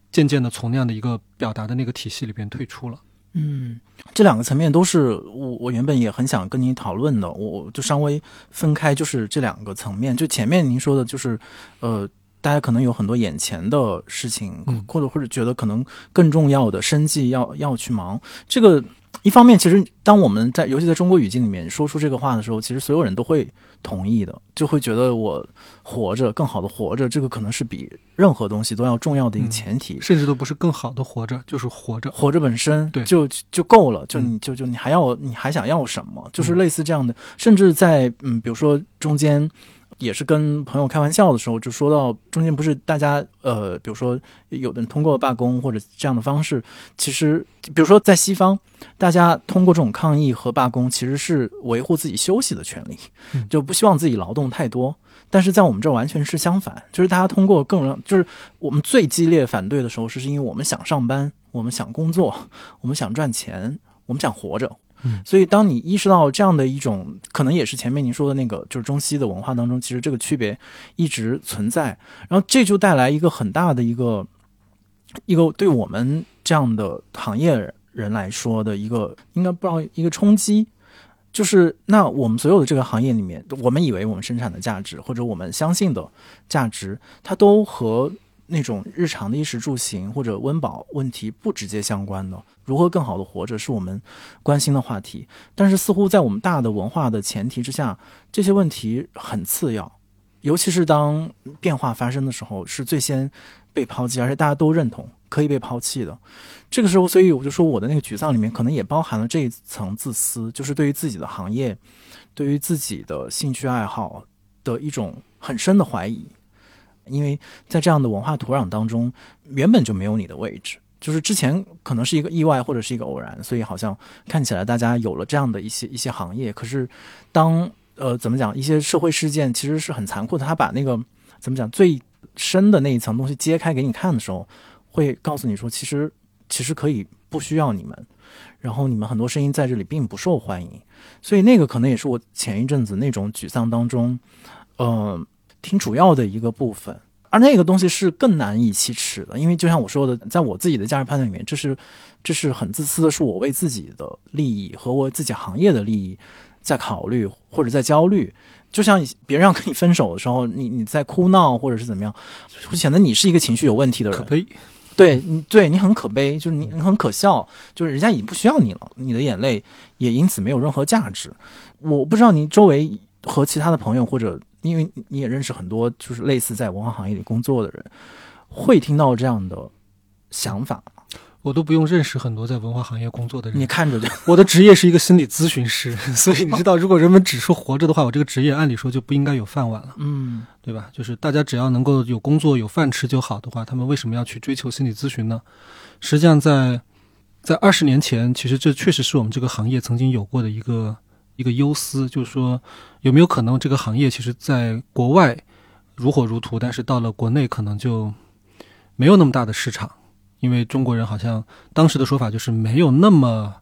[0.10, 2.98] 渐渐的从那样的一个表达的那个体系里边退出了。
[3.34, 3.78] 嗯，
[4.14, 10.16] 这两个层面都是我我原本也很想跟您讨论的，我就稍微分开，就是这两个层面。
[10.16, 11.38] 就前面您说的，就是
[11.82, 12.08] 呃。
[12.42, 18.20] 大家可能有很多眼前的事情，或者或者觉得可能更重要的生计要要去忙。
[18.48, 18.84] 这个
[19.22, 23.48] 一方面，其实当我们在尤其在中国语境里面说出这个话的时候，其实所有人都会
[23.84, 25.46] 同意的，就会觉得我
[25.84, 34.04] 活着更好的活着，这个可能是比任何东西都要重要的一个前提，甚至都不是更好的活着，就是活着，活着本身对就就够了。
[34.08, 36.28] 就你就就你还要你还想要什么？
[36.34, 39.48] 就是类似这样的，甚至在嗯，比如说中间。
[40.02, 46.62] 也是跟朋友开玩笑的时候，就说到中间不是大家呃，比如说有的人通过罢工或者这样的方式，
[46.98, 48.60] 其实比如说在西方，
[48.98, 52.98] 大家通过这种抗议和罢工，其实是维护自己休息的权利，
[53.50, 54.96] 就不希望自己劳动太多。
[55.30, 58.26] 但是在我们这完全是相反，就是大家通过各种就是
[58.60, 62.36] 我们最激烈反对的时候，是因为我们想上班，我们想工作，
[62.82, 64.70] 我们想赚钱，我们想活着。
[65.26, 70.58] 所以，当你意识到这样的一种，可能也是前面您说的那个，就是中西的文化当中，其实这个区别
[70.96, 71.98] 一直存在。
[72.30, 74.26] 然后，这就带来一个很大的一个
[75.26, 80.68] 一个对我们这样的行业人来说的一个，应该不知道一个冲击，
[81.34, 86.08] 就是那我们所有的这个行业里面，我们以为我们生产的价值或者我们相信的
[86.48, 88.12] 价值，它都和。
[88.52, 94.02] 那种日常的衣食住行或者温饱问题不直接相关的，如何更好的活着是我们
[94.44, 95.26] 关心的话题。
[95.56, 97.98] 但是似乎在我们大的文化的前提之下，
[98.30, 99.90] 这些问题很次要，
[100.42, 103.32] 尤其是当变化发生的时候，是最先
[103.72, 106.18] 被抛弃，而且大家都认同可以被抛弃的。
[106.70, 111.78] 这个时候，所以我就说我的那个沮丧里面可能也包含了这一层自私，就是对于自己的行业，
[112.34, 114.26] 对于自己的兴趣爱好
[114.64, 116.28] 的一种很深的怀疑。
[117.06, 119.12] 因为在这样的文化土壤当中，
[119.50, 126.54] 原本就没有你的位置，就是之前可能是一个意外或者是一个偶然，所以好像看起来大家有了这样的一些一些行业。
[126.54, 126.88] 可是，
[127.32, 131.00] 当呃怎么讲，一些社会事件其实是很残酷的，他把那个
[131.40, 132.00] 怎么讲最
[132.36, 134.48] 深的那一层东西揭开给你看的时候，
[134.90, 136.12] 会告诉你说，其实
[136.50, 138.08] 其实可以不需要你们，
[138.60, 140.80] 然后你们很多声音在这里并不受欢迎。
[141.22, 144.20] 所以那个可能也是我前一阵子那种沮丧当中，
[144.78, 145.26] 嗯。
[145.62, 151.78] 挺主要的一个部分，而那个东西是更难以启齿的，因为就像我说的，在我自己的价值判断里面，这是
[152.24, 156.18] 这是很自私的，是我为自己的利益和我自己行业的利益
[156.62, 158.34] 在考虑或者在焦虑。
[158.72, 162.16] 就像别人要跟你分手的时候，你你在哭闹或者是怎么样，
[162.70, 164.20] 会显得你是一个情绪有问题的人。
[164.20, 164.46] 可悲，
[164.96, 169.64] 对，你对你很可悲，就是你很可笑，就是人家已经不需要你了，你的眼泪
[169.98, 171.34] 也因此没有任何价值。
[171.80, 174.40] 我不知道你周围和其他的朋友或者。
[174.62, 177.84] 因为你也认识很多，就是类似在文化行业里工作的人，
[178.50, 179.70] 会听到这样的
[180.30, 180.84] 想法。
[181.42, 183.60] 我都不用认识很多在文化行业工作的人。
[183.60, 190.90] 你看着就， 我的职业是一个心理咨询师， 所以你知道，如果人们只说活着的话，我这个职业按理说就不应该有饭碗了，嗯，对吧？
[190.94, 195.42] 就是大家只要能够有工作、有饭吃就好的话，他们为什么要去追求心理咨询呢？
[196.00, 196.82] 实际上，在
[197.42, 200.98] 在二十年前，其实这确实是我们这个行业曾经有过的一个。
[201.42, 202.62] 一个忧思，就是说，
[203.02, 205.36] 有没有可能这个行业其实在国外
[205.96, 208.14] 如火如荼，但是到了国内可能就
[208.96, 209.92] 没有那么大的市场，
[210.40, 213.56] 因为中国人好像当时的说法就是没有那么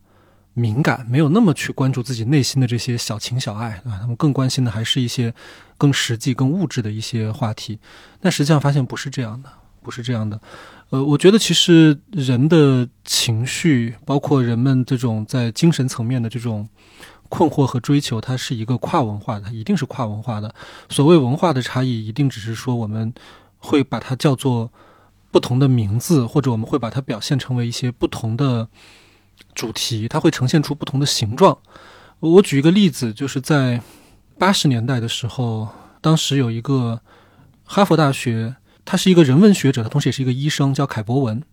[0.54, 3.98] 敏感，没有那么去关注自己内心的这些小情小爱，对吧？
[4.02, 5.34] 他们更关心的还是一些
[5.78, 7.80] 更实际、更物质的一些话题。
[8.20, 9.50] 但实际上发现不是这样的，
[9.82, 10.39] 不是这样的。
[10.89, 16.68] 呃，我觉得其实人的情绪，包括人们这种在精神层面的这种。
[17.30, 20.54] 困惑和追求，它是一个跨文化的，它一定是跨文化的。
[20.89, 23.13] 所谓文化的差异，一定只是说我们
[23.58, 24.72] 会把它叫做
[25.32, 28.68] 不同的名字，或者我们会把它表现成为一些不同的
[29.54, 31.58] 主题，它会呈现出不同的形状。
[32.20, 33.82] 我举一个例子，就是在
[34.38, 35.70] 八十年代的时候，
[36.02, 37.00] 当时有一个
[37.63, 41.44] 哈佛大学，他是一个人文学者，他同时也是一个医生，叫凯博文。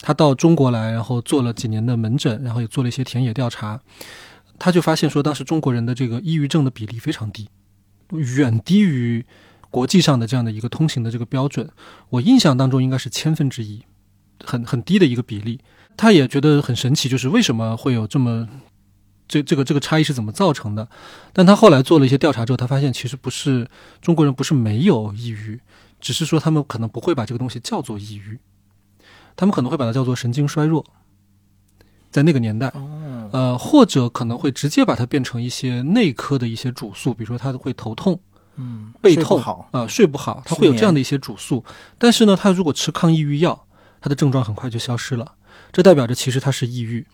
[0.00, 3.80] 他到中国来，然后做了几年的门诊，然后也做了一些田野调查。
[4.58, 7.48] 他就发现说，当时中国人的这个抑郁症的比例非常低，
[8.10, 9.24] 远低于
[9.70, 11.70] 国际上的这样的一个通行的这个标准。
[12.10, 13.82] 我印象当中应该是千分之一，
[14.44, 15.60] 很很低的一个比例。
[15.96, 18.48] 他也觉得很神奇，就是为什么会有这么
[19.26, 20.88] 这这个这个差异是怎么造成的。
[21.32, 23.68] 但他后来做了一些调查之后，他发现其实不是
[24.00, 25.60] 中国人不是没有抑郁，
[26.00, 28.38] 只是说他们可能不会把这个东西叫做抑郁，
[29.34, 30.84] 他们可能会把它叫做神经衰弱。
[32.10, 32.72] 在那个年代，
[33.32, 38.20] 呃，或者可能会直接把它变成一些内科的一些主诉，比如说他会头痛、
[38.56, 41.64] 嗯，背痛啊、睡不好，他会有这样的一些主诉。
[41.98, 43.66] 但是呢，他如果吃抗抑郁药，
[44.00, 45.34] 他的症状很快就消失了，
[45.72, 47.06] 这代表着其实他是抑郁。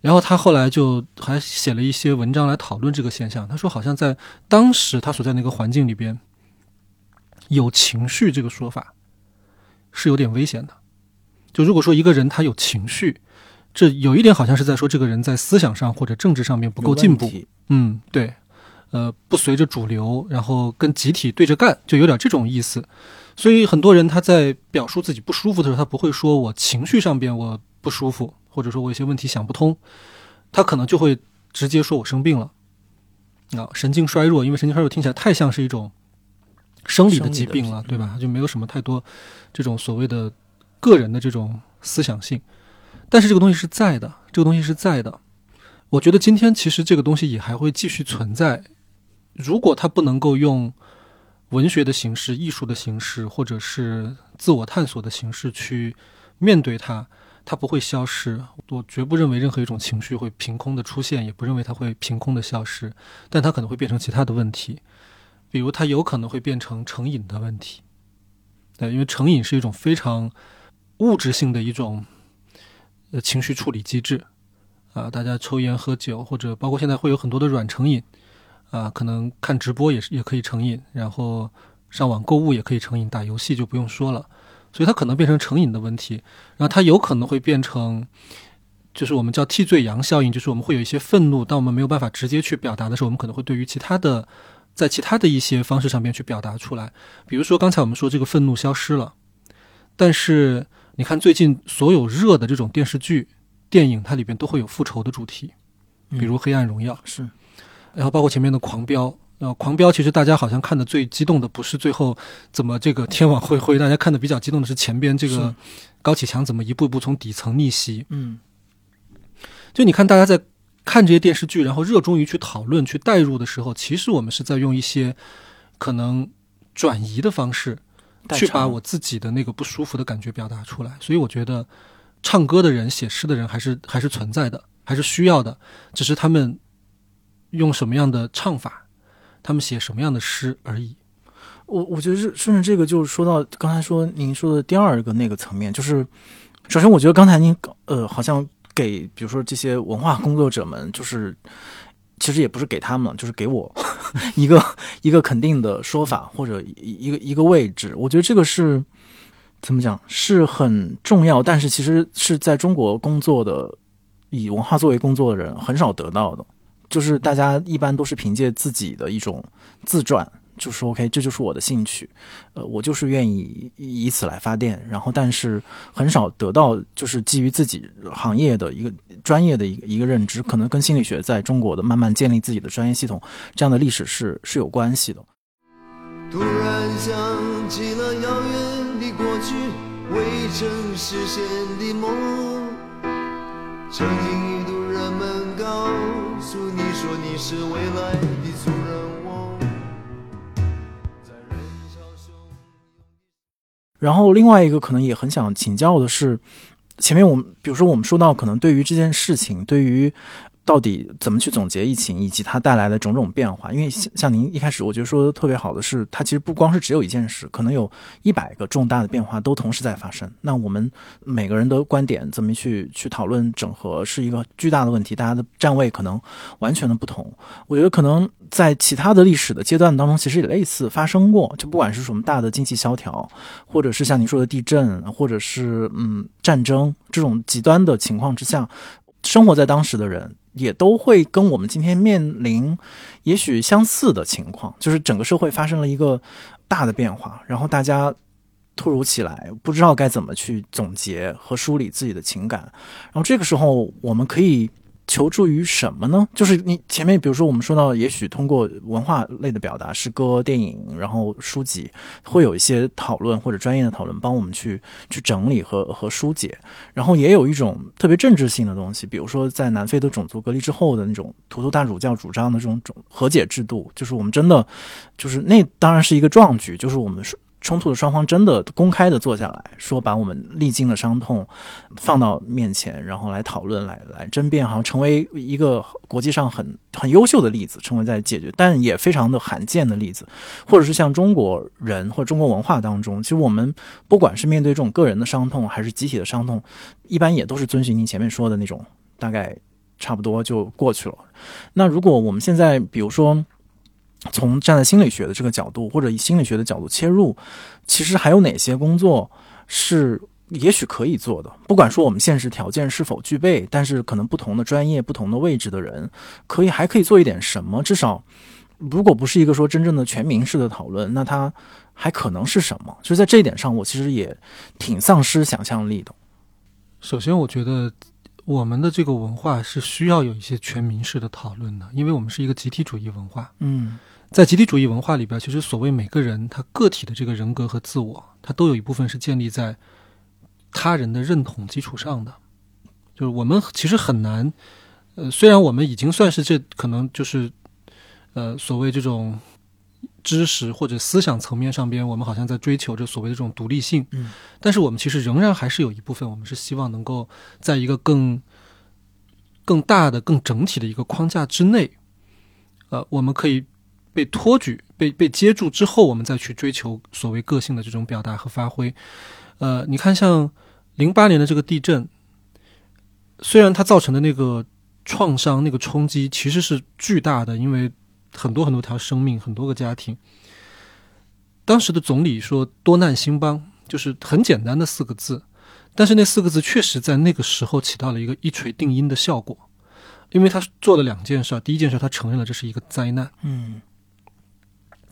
[0.00, 3.48] 然后他后来就还写了一些文章来讨论这个现象。
[3.48, 4.16] 他说，好像在
[4.48, 6.20] 当时他所在那个环境里边，
[7.48, 8.92] 有情绪这个说法
[9.92, 10.74] 是有点危险的。
[11.54, 13.22] 就如果说一个人他有情绪，
[13.74, 17.30] 这有一点好像是在说这个人在思想上或者政治上面不够进步
[17.68, 18.32] 嗯，对，
[18.90, 22.86] 呃，不随着主流，然后跟集体对着干，就有点这种意思。
[23.34, 29.76] 所以很多人他在表述自己不舒服的时候，他不会说我情绪上边我不舒服，或者说我有些问题想不通，
[30.52, 31.18] 他可能就会
[31.52, 32.52] 直接说我生病了，
[33.56, 35.90] 啊，神经衰弱，因为神经衰弱听起来太像是一种
[36.86, 38.16] 生理的疾病了，对吧？
[38.20, 39.02] 就没有什么太多
[39.52, 40.32] 这种所谓的
[40.78, 42.40] 个人的这种思想性。
[43.08, 45.20] 但是这个东西是在的，这个东西是在的。
[45.90, 48.64] 我觉得今天其实这个东西也还会继续存在。
[49.32, 50.72] 如果它不能够用
[51.50, 55.94] 文学的形式、艺术的形式，或者是自我探索的形式去
[56.38, 57.06] 面对它，
[57.44, 58.42] 它不会消失。
[58.70, 62.92] 我绝不认为任何一种情绪会凭空的出现，也不认为它会凭空的消失，
[63.28, 64.80] 但它可能会变成其他的问题，
[65.50, 67.82] 比如它有可能会变成成瘾的问题。
[68.76, 70.32] 对，因为成瘾是一种非常
[70.98, 72.04] 物质性的一种
[73.14, 74.22] 的情绪处理机制
[74.92, 78.02] 啊，大家抽烟喝酒，或者包括现在会有很多的软成瘾
[78.70, 81.48] 啊，可能看直播也是也可以成瘾，然后
[81.90, 84.26] 上网购物也可以成瘾，打游戏就不用说了，
[84.72, 86.22] 所以它可能变成成瘾的问题，
[86.56, 88.06] 然后它有可能会变成。
[88.92, 94.28] 就是我们叫替罪羊效应，就是我们会有一些愤怒，当我们没有办法直接去表达的时候，我们可能会对于其他的，
[94.72, 96.92] 在其他的一些方式上面去表达出来。
[97.26, 99.14] 比如说刚才我们说这个愤怒消失了，
[99.96, 100.64] 但是
[100.96, 103.28] 你看最近所有热的这种电视剧、
[103.68, 105.52] 电影，它里边都会有复仇的主题，
[106.10, 107.28] 比如《黑暗荣耀》，是
[107.94, 109.06] 然后包括前面的《狂飙》。
[109.38, 112.16] 呃，《狂飙》其实大家好像看的最激动的不是最后
[112.52, 115.52] 怎么这个天网恢恢，大家看的比较激动的是前边这个
[116.00, 118.06] 高启强怎么一步一步从底层逆袭。
[118.10, 118.38] 嗯
[119.72, 120.40] 就你看大家在
[120.84, 125.16] 看这些电视剧，然后热衷于去讨论、去代入的时候，其实我们是在用一些
[125.78, 126.30] 可能
[126.72, 127.78] 转移的方式，
[128.32, 130.92] 去把我自己的那个不舒服的感觉表达出来。
[131.00, 131.66] 所以我觉得，
[132.22, 135.56] 唱歌的人、写诗的人还是还是存在的，还是需要的，
[135.92, 136.58] 只是他们
[137.50, 138.86] 用什么样的唱法，
[139.42, 140.96] 他们写什么样的诗而已。
[141.66, 146.06] 我我觉得是顺着这个，就是说到刚才说您说的第二个那个层面，就是
[146.68, 147.56] 首先我觉得刚才您
[147.86, 151.34] 呃好像给比如说这些文化工作者们，就是
[152.20, 153.74] 其实也不是给他们，就是给我
[154.36, 154.62] 一个
[155.02, 157.94] 一个肯定的说法或者一一个一个位置。
[157.96, 158.82] 我觉得这个是
[159.60, 163.76] 怎么讲是很重要，但是其实是在中国工作的
[164.30, 166.44] 以文化作为工作的人很少得到的，
[166.88, 169.42] 就是大家一般都是凭借自己的一种
[169.84, 170.30] 自传。
[170.56, 172.08] 就说 OK，这就是我的兴趣，
[172.54, 175.62] 呃，我就是愿意以此来发电，然后但是
[175.92, 183.20] 很少得到就是基于自己行业的一个专业的一个一个认知，可能跟心理学在中国的慢慢建立自己的专业系统
[183.54, 185.24] 这样的历史是是有关系的。
[186.30, 187.12] 突然想
[187.68, 189.54] 起了遥远的过去，
[190.10, 191.42] 未曾实现
[191.78, 192.10] 的梦。
[193.90, 195.86] 曾经一度人们告
[196.40, 199.13] 诉你说你是未来的主人
[204.04, 206.38] 然后另外一个可能也很想请教的是，
[206.98, 210.12] 前面我们比如说我们说到可能对于这件事情，对于
[210.64, 217.90] 到底怎么去总结疫情以及它带来的种种变化，因为像像您一开始我觉得说的特别好的是，它其实不光是只有一件事，可能有
[218.22, 220.30] 一百个重大的变化都同时在发生。
[220.40, 220.90] 那我们
[221.22, 226.20] 每个人的观点怎么去去讨论整合是一个巨大的问题，大家的站位可能
[226.60, 227.30] 完全的不同。
[227.66, 233.28] 我觉得可能在其他的历史的阶段当中，其实也类似发生过，就不管是什么大的经济萧条，
[233.66, 238.68] 或者是像您说的地震，或者是嗯战争这种极端的情况之下，
[239.24, 242.76] 生活在当时的人也都会跟我们今天面临
[243.24, 246.20] 也许相似的情况，就是整个社会发生了一个
[246.68, 248.14] 大的变化，然后大家
[248.76, 254.70] 突如其来不知道该怎么去总结和梳理自己的情感，然后这个时候我们可以
[255.06, 256.26] 求助于什么呢？
[256.34, 261.90] 就是你前面比如说我们说到，也许通过文化类的表达，诗歌、电影，然后书籍，
[262.24, 264.80] 会有一些讨论或者专业的讨论，帮我们去
[265.10, 266.56] 去整理和和疏解。
[266.92, 274.66] 然后也有一种特别政治性的东西，比如说在南非的种族隔离之后的那种图图大主教主张的这种种和解制度，就是我们真的
[275.18, 277.38] 就是那当然是一个壮举，就是我们说。
[277.64, 281.48] 冲突的双方真的公开的坐下来说，把我们历经的伤痛
[281.96, 290.28] 放到面前，然后来讨论、来来争辩，好像成为一个国际上很很优秀的例子，成为在解决，但也非常的罕见的例子，
[290.66, 293.74] 或者是像中国人或者中国文化当中，其实我们
[294.06, 296.62] 不管是面对这种个人的伤痛，还是集体的伤痛，
[297.08, 298.84] 一般也都是遵循您前面说的那种，
[299.18, 299.56] 大概
[299.98, 301.16] 差不多就过去了。
[301.72, 303.42] 那如果我们现在，比如说。
[304.32, 307.36] 从站在心理学的这个角度，或者以心理学的角度切入，
[307.86, 309.30] 其实还有哪些工作
[309.66, 311.50] 是也许可以做的？
[311.66, 316.10] 不管说我们现实条件是否具备，但是可能不同的专业、不同的位置的人，
[316.46, 317.82] 可以还可以做一点什么？
[317.82, 318.22] 至少，
[318.78, 321.52] 如果不是一个说真正的全民式的讨论，那它
[321.92, 322.96] 还可能是什么？
[323.02, 324.36] 就是在这一点上，我其实也
[324.78, 326.14] 挺丧失想象力的。
[327.00, 327.92] 首先，我觉得
[328.44, 333.52] 我们的这个文化是需要有一些全民式的讨论的，因为我们是一个集体主义文化。
[333.58, 333.98] 嗯。
[334.34, 339.76] 在集体主义文化里边，其实所谓每个人他个体的这个人格和自我，他都有一部分是建立在
[340.72, 342.34] 他人的认同基础上的。
[343.14, 344.52] 就是我们其实很难，
[345.14, 347.48] 呃，虽然我们已经算是这可能就是
[348.32, 349.38] 呃所谓这种
[350.24, 357.28] 知识或者思想层面上边，我们好像在追求着所谓的这种独立性，嗯，但是我们其实仍然还是有一部分，我们是希望能够
[357.60, 358.42] 在一个更
[359.64, 361.92] 更大的、更整体的一个框架之内，
[362.88, 363.64] 呃，我们可以。
[364.14, 368.94] 被托举、被被接住之后，我们再去追求所谓个性的这种表达和发挥。
[369.58, 370.50] 呃，你看，像
[370.94, 372.08] 零八年的这个地震，
[373.40, 374.64] 虽然它造成的那个
[375.04, 377.90] 创伤、那个冲击其实是巨大的，因为
[378.32, 380.16] 很多很多条生命、很多个家庭。
[381.64, 385.42] 当时的总理说“多难兴邦”，就是很简单的四个字，
[385.94, 389.56] 但是那四个字确实在那个时候起到了一个一锤定音的效果，
[390.30, 393.80] 因为他做了两件事：第一件事，他承认了这是一个灾难，嗯。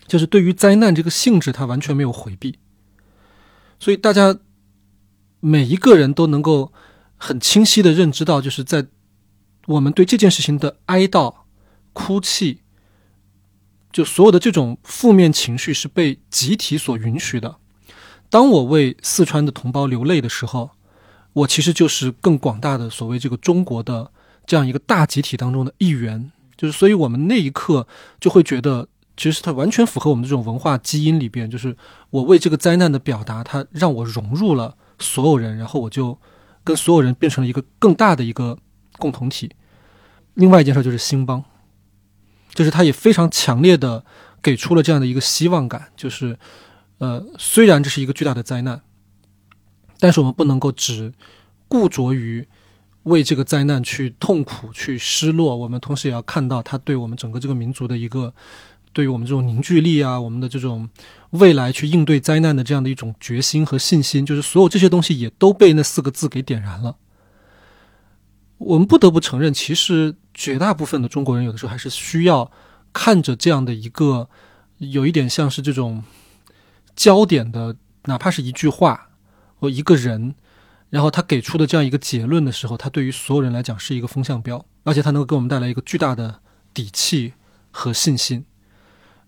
[0.06, 2.58] 就是对于灾难这个性质，他完全没有回避，
[3.78, 4.38] 所以大家
[5.40, 6.72] 每一个人都能够
[7.16, 8.86] 很清晰的认知到，就是在
[9.66, 11.34] 我们对这件事情的哀悼、
[11.92, 12.60] 哭泣，
[13.90, 17.56] 就所有的这种负面情绪是被集体所允许的。
[18.28, 20.72] 当我为四川的同胞流泪的时候，
[21.32, 24.10] 我其实就是更广大的所谓这个中国的
[24.44, 26.32] 这样一个大集体当中的一员。
[26.56, 27.86] 就是，所以我们那一刻
[28.20, 28.88] 就会觉得。
[29.22, 31.76] 其实它完全符合我们这种文化基因里边，就是
[32.10, 36.18] 我为这个灾难的表达，它让我融入了所有人，然后我就
[36.64, 38.58] 跟所有人变成了一个更大的一个
[38.98, 39.52] 共同体。
[40.34, 41.44] 另外一件事就是兴邦，
[42.52, 44.04] 就是他也非常强烈的
[44.42, 46.36] 给出了这样的一个希望感，就是
[46.98, 48.82] 呃，虽然这是一个巨大的灾难，
[50.00, 51.12] 但是我们不能够只
[51.68, 52.44] 固着于
[53.04, 58.34] 为这个灾难去痛苦、去失落，我们同时也要看到它对我们整个这个民族的一个。
[58.92, 60.88] 对于我们这种凝聚力啊，我们的这种
[61.30, 66.96] 未来去应对灾难的这样的一种决心和信心，就是所有这些东西也都被那四个字给点燃了。
[68.58, 72.50] 我们不得不承认，其实绝大部分的中国人有的时候还是需要
[72.92, 74.28] 看着这样的一个
[74.78, 76.04] 有一点像是这种
[76.94, 77.74] 焦点的，
[78.04, 79.08] 哪怕是一句话
[79.56, 80.34] 或一个人，
[80.90, 86.40] 然后他给出的这样一个结论的时候，他对于所有人来讲是一个风向标，而且他能够给我们带来一个巨大的
[86.72, 87.32] 底气
[87.70, 88.44] 和信心。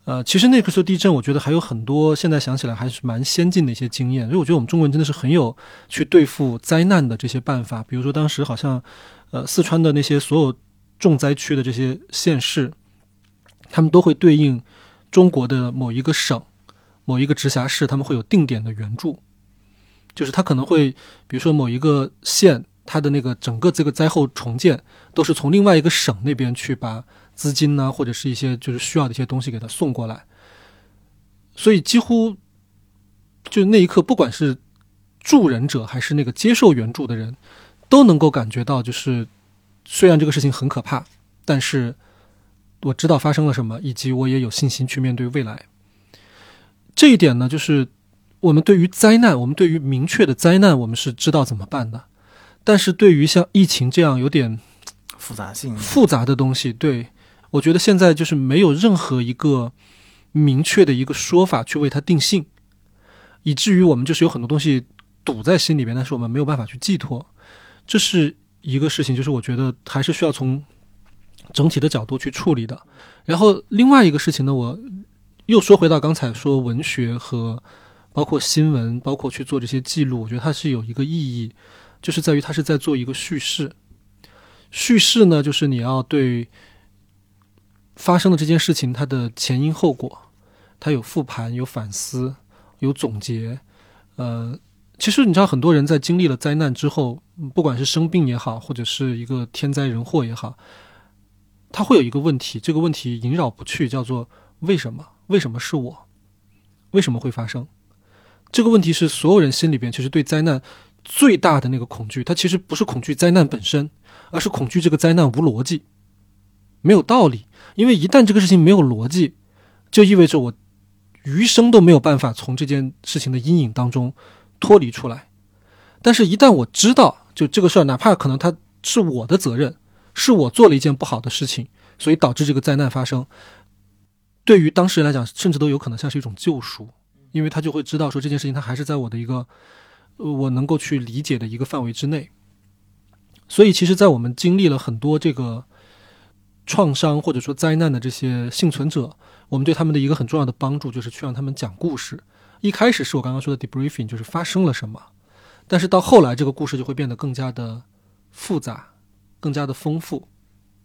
[0.04, 4.26] 呃，其实那个时候地震，我觉得还有很多现在想起来还是蛮先进的一些经验。
[4.26, 5.56] 所以我觉得我们中国人真的是很有
[5.88, 7.82] 去对付灾难的这些办法。
[7.82, 8.82] 比如说当时好像，
[9.30, 10.54] 呃，四川的那些所有
[10.98, 12.70] 重灾区的这些县市，
[13.70, 14.62] 他们都会对应
[15.10, 16.42] 中国的某一个省、
[17.06, 19.20] 某一个直辖市，他们会有定点的援助，
[20.14, 20.90] 就是他可能会，
[21.26, 24.82] 比如说某一个县，它的那个整个这个灾后重建
[25.14, 27.04] 都是从另外一个省那边去把。
[27.34, 30.24] 资金呢，或者是一些就是需要的一些东西给他送过来，
[31.54, 32.36] 所以几乎
[33.50, 34.56] 就那一刻，不管是
[35.20, 37.36] 助人者还是那个接受援助的人，
[37.88, 39.26] 都能够感觉到，就是
[39.84, 41.04] 虽然这个事情很可怕，
[41.44, 41.94] 但是
[42.82, 45.66] 我知道发生了什么，以及我也有信心去面对未来。
[46.94, 47.88] 这一点呢，就是
[48.40, 52.04] 我们对于灾难，我们对于明确的灾难，我们是知道怎么办的，
[52.62, 54.60] 但是对于像疫情这样有点
[55.18, 57.08] 复杂性复杂的东西，对。
[57.54, 59.72] 我觉得现在就是没有任何一个
[60.32, 62.46] 明确的一个说法去为它定性，
[63.44, 64.86] 以至于我们就是有很多东西
[65.24, 67.24] 堵在心里边，但是我们没有办法去寄托。
[67.86, 70.64] 这是一个事情，就是我觉得还是需要从
[71.52, 72.82] 整体的角度去处理的。
[73.24, 74.76] 然后另外一个事情呢，我
[75.46, 77.62] 又说回到刚才说文学和
[78.12, 81.52] 包括新闻，包括去做这些记录，我觉得它是有一个意义，
[82.02, 83.70] 就是在于它是在做一个叙事。
[84.72, 86.48] 叙事呢，就是你要对
[87.96, 90.18] 发生的这件事情它的前因后果，
[90.80, 92.34] 它有复盘、有反思、
[92.80, 93.60] 有总结。
[94.16, 94.58] 呃，
[94.98, 97.22] 其实你知道，很多人在经历了灾难之后，
[97.54, 100.56] 不管是生病也好，或者是一个天灾人祸也好，
[101.72, 104.28] 他会有一个问题，这个问题萦绕不去，叫做
[104.60, 105.06] 为什么？
[105.26, 106.06] 为什么是我？
[106.92, 107.66] 为什么会发生？
[108.52, 110.62] 这个问题是所有人心里边其实对灾难
[111.02, 113.90] 最大的那个恐惧，它其实不是恐惧灾难本身，
[114.30, 115.82] 而是恐惧这个灾难无逻辑，
[116.84, 117.46] 没有道理。
[117.74, 119.34] 因为一旦这个事情没有逻辑，
[119.90, 120.54] 就意味着我
[121.24, 124.14] 余生都没有办法从这件事情的阴影当中
[124.60, 125.28] 脱离出来。
[126.00, 129.76] 但是，一旦我知道，就这个事儿，哪怕可能它是我的责任，
[130.12, 131.66] 是我做了一件不好的事情，
[131.98, 133.26] 所以导致这个灾难发生，
[134.44, 136.90] 对于当事人来讲，甚至都有可能像是一种救赎，
[137.32, 139.46] 因为他就会知道说这件事情它还是在我的一个
[140.18, 142.30] 我能够去理解的一个范围之内。
[143.48, 145.64] 所以，其实，在我们经历了很多这个
[146.66, 149.16] 创伤或者说灾难的这些幸存者，
[149.48, 152.22] 我们对他们的一个很重要的帮助就是去让他们讲故事。
[152.60, 155.00] 一开始是我刚刚说的 debriefing，就是发生了什么，
[155.68, 157.82] 但是到后来这个故事就会变得更加的
[158.30, 158.92] 复杂，
[159.40, 160.26] 更加的丰富，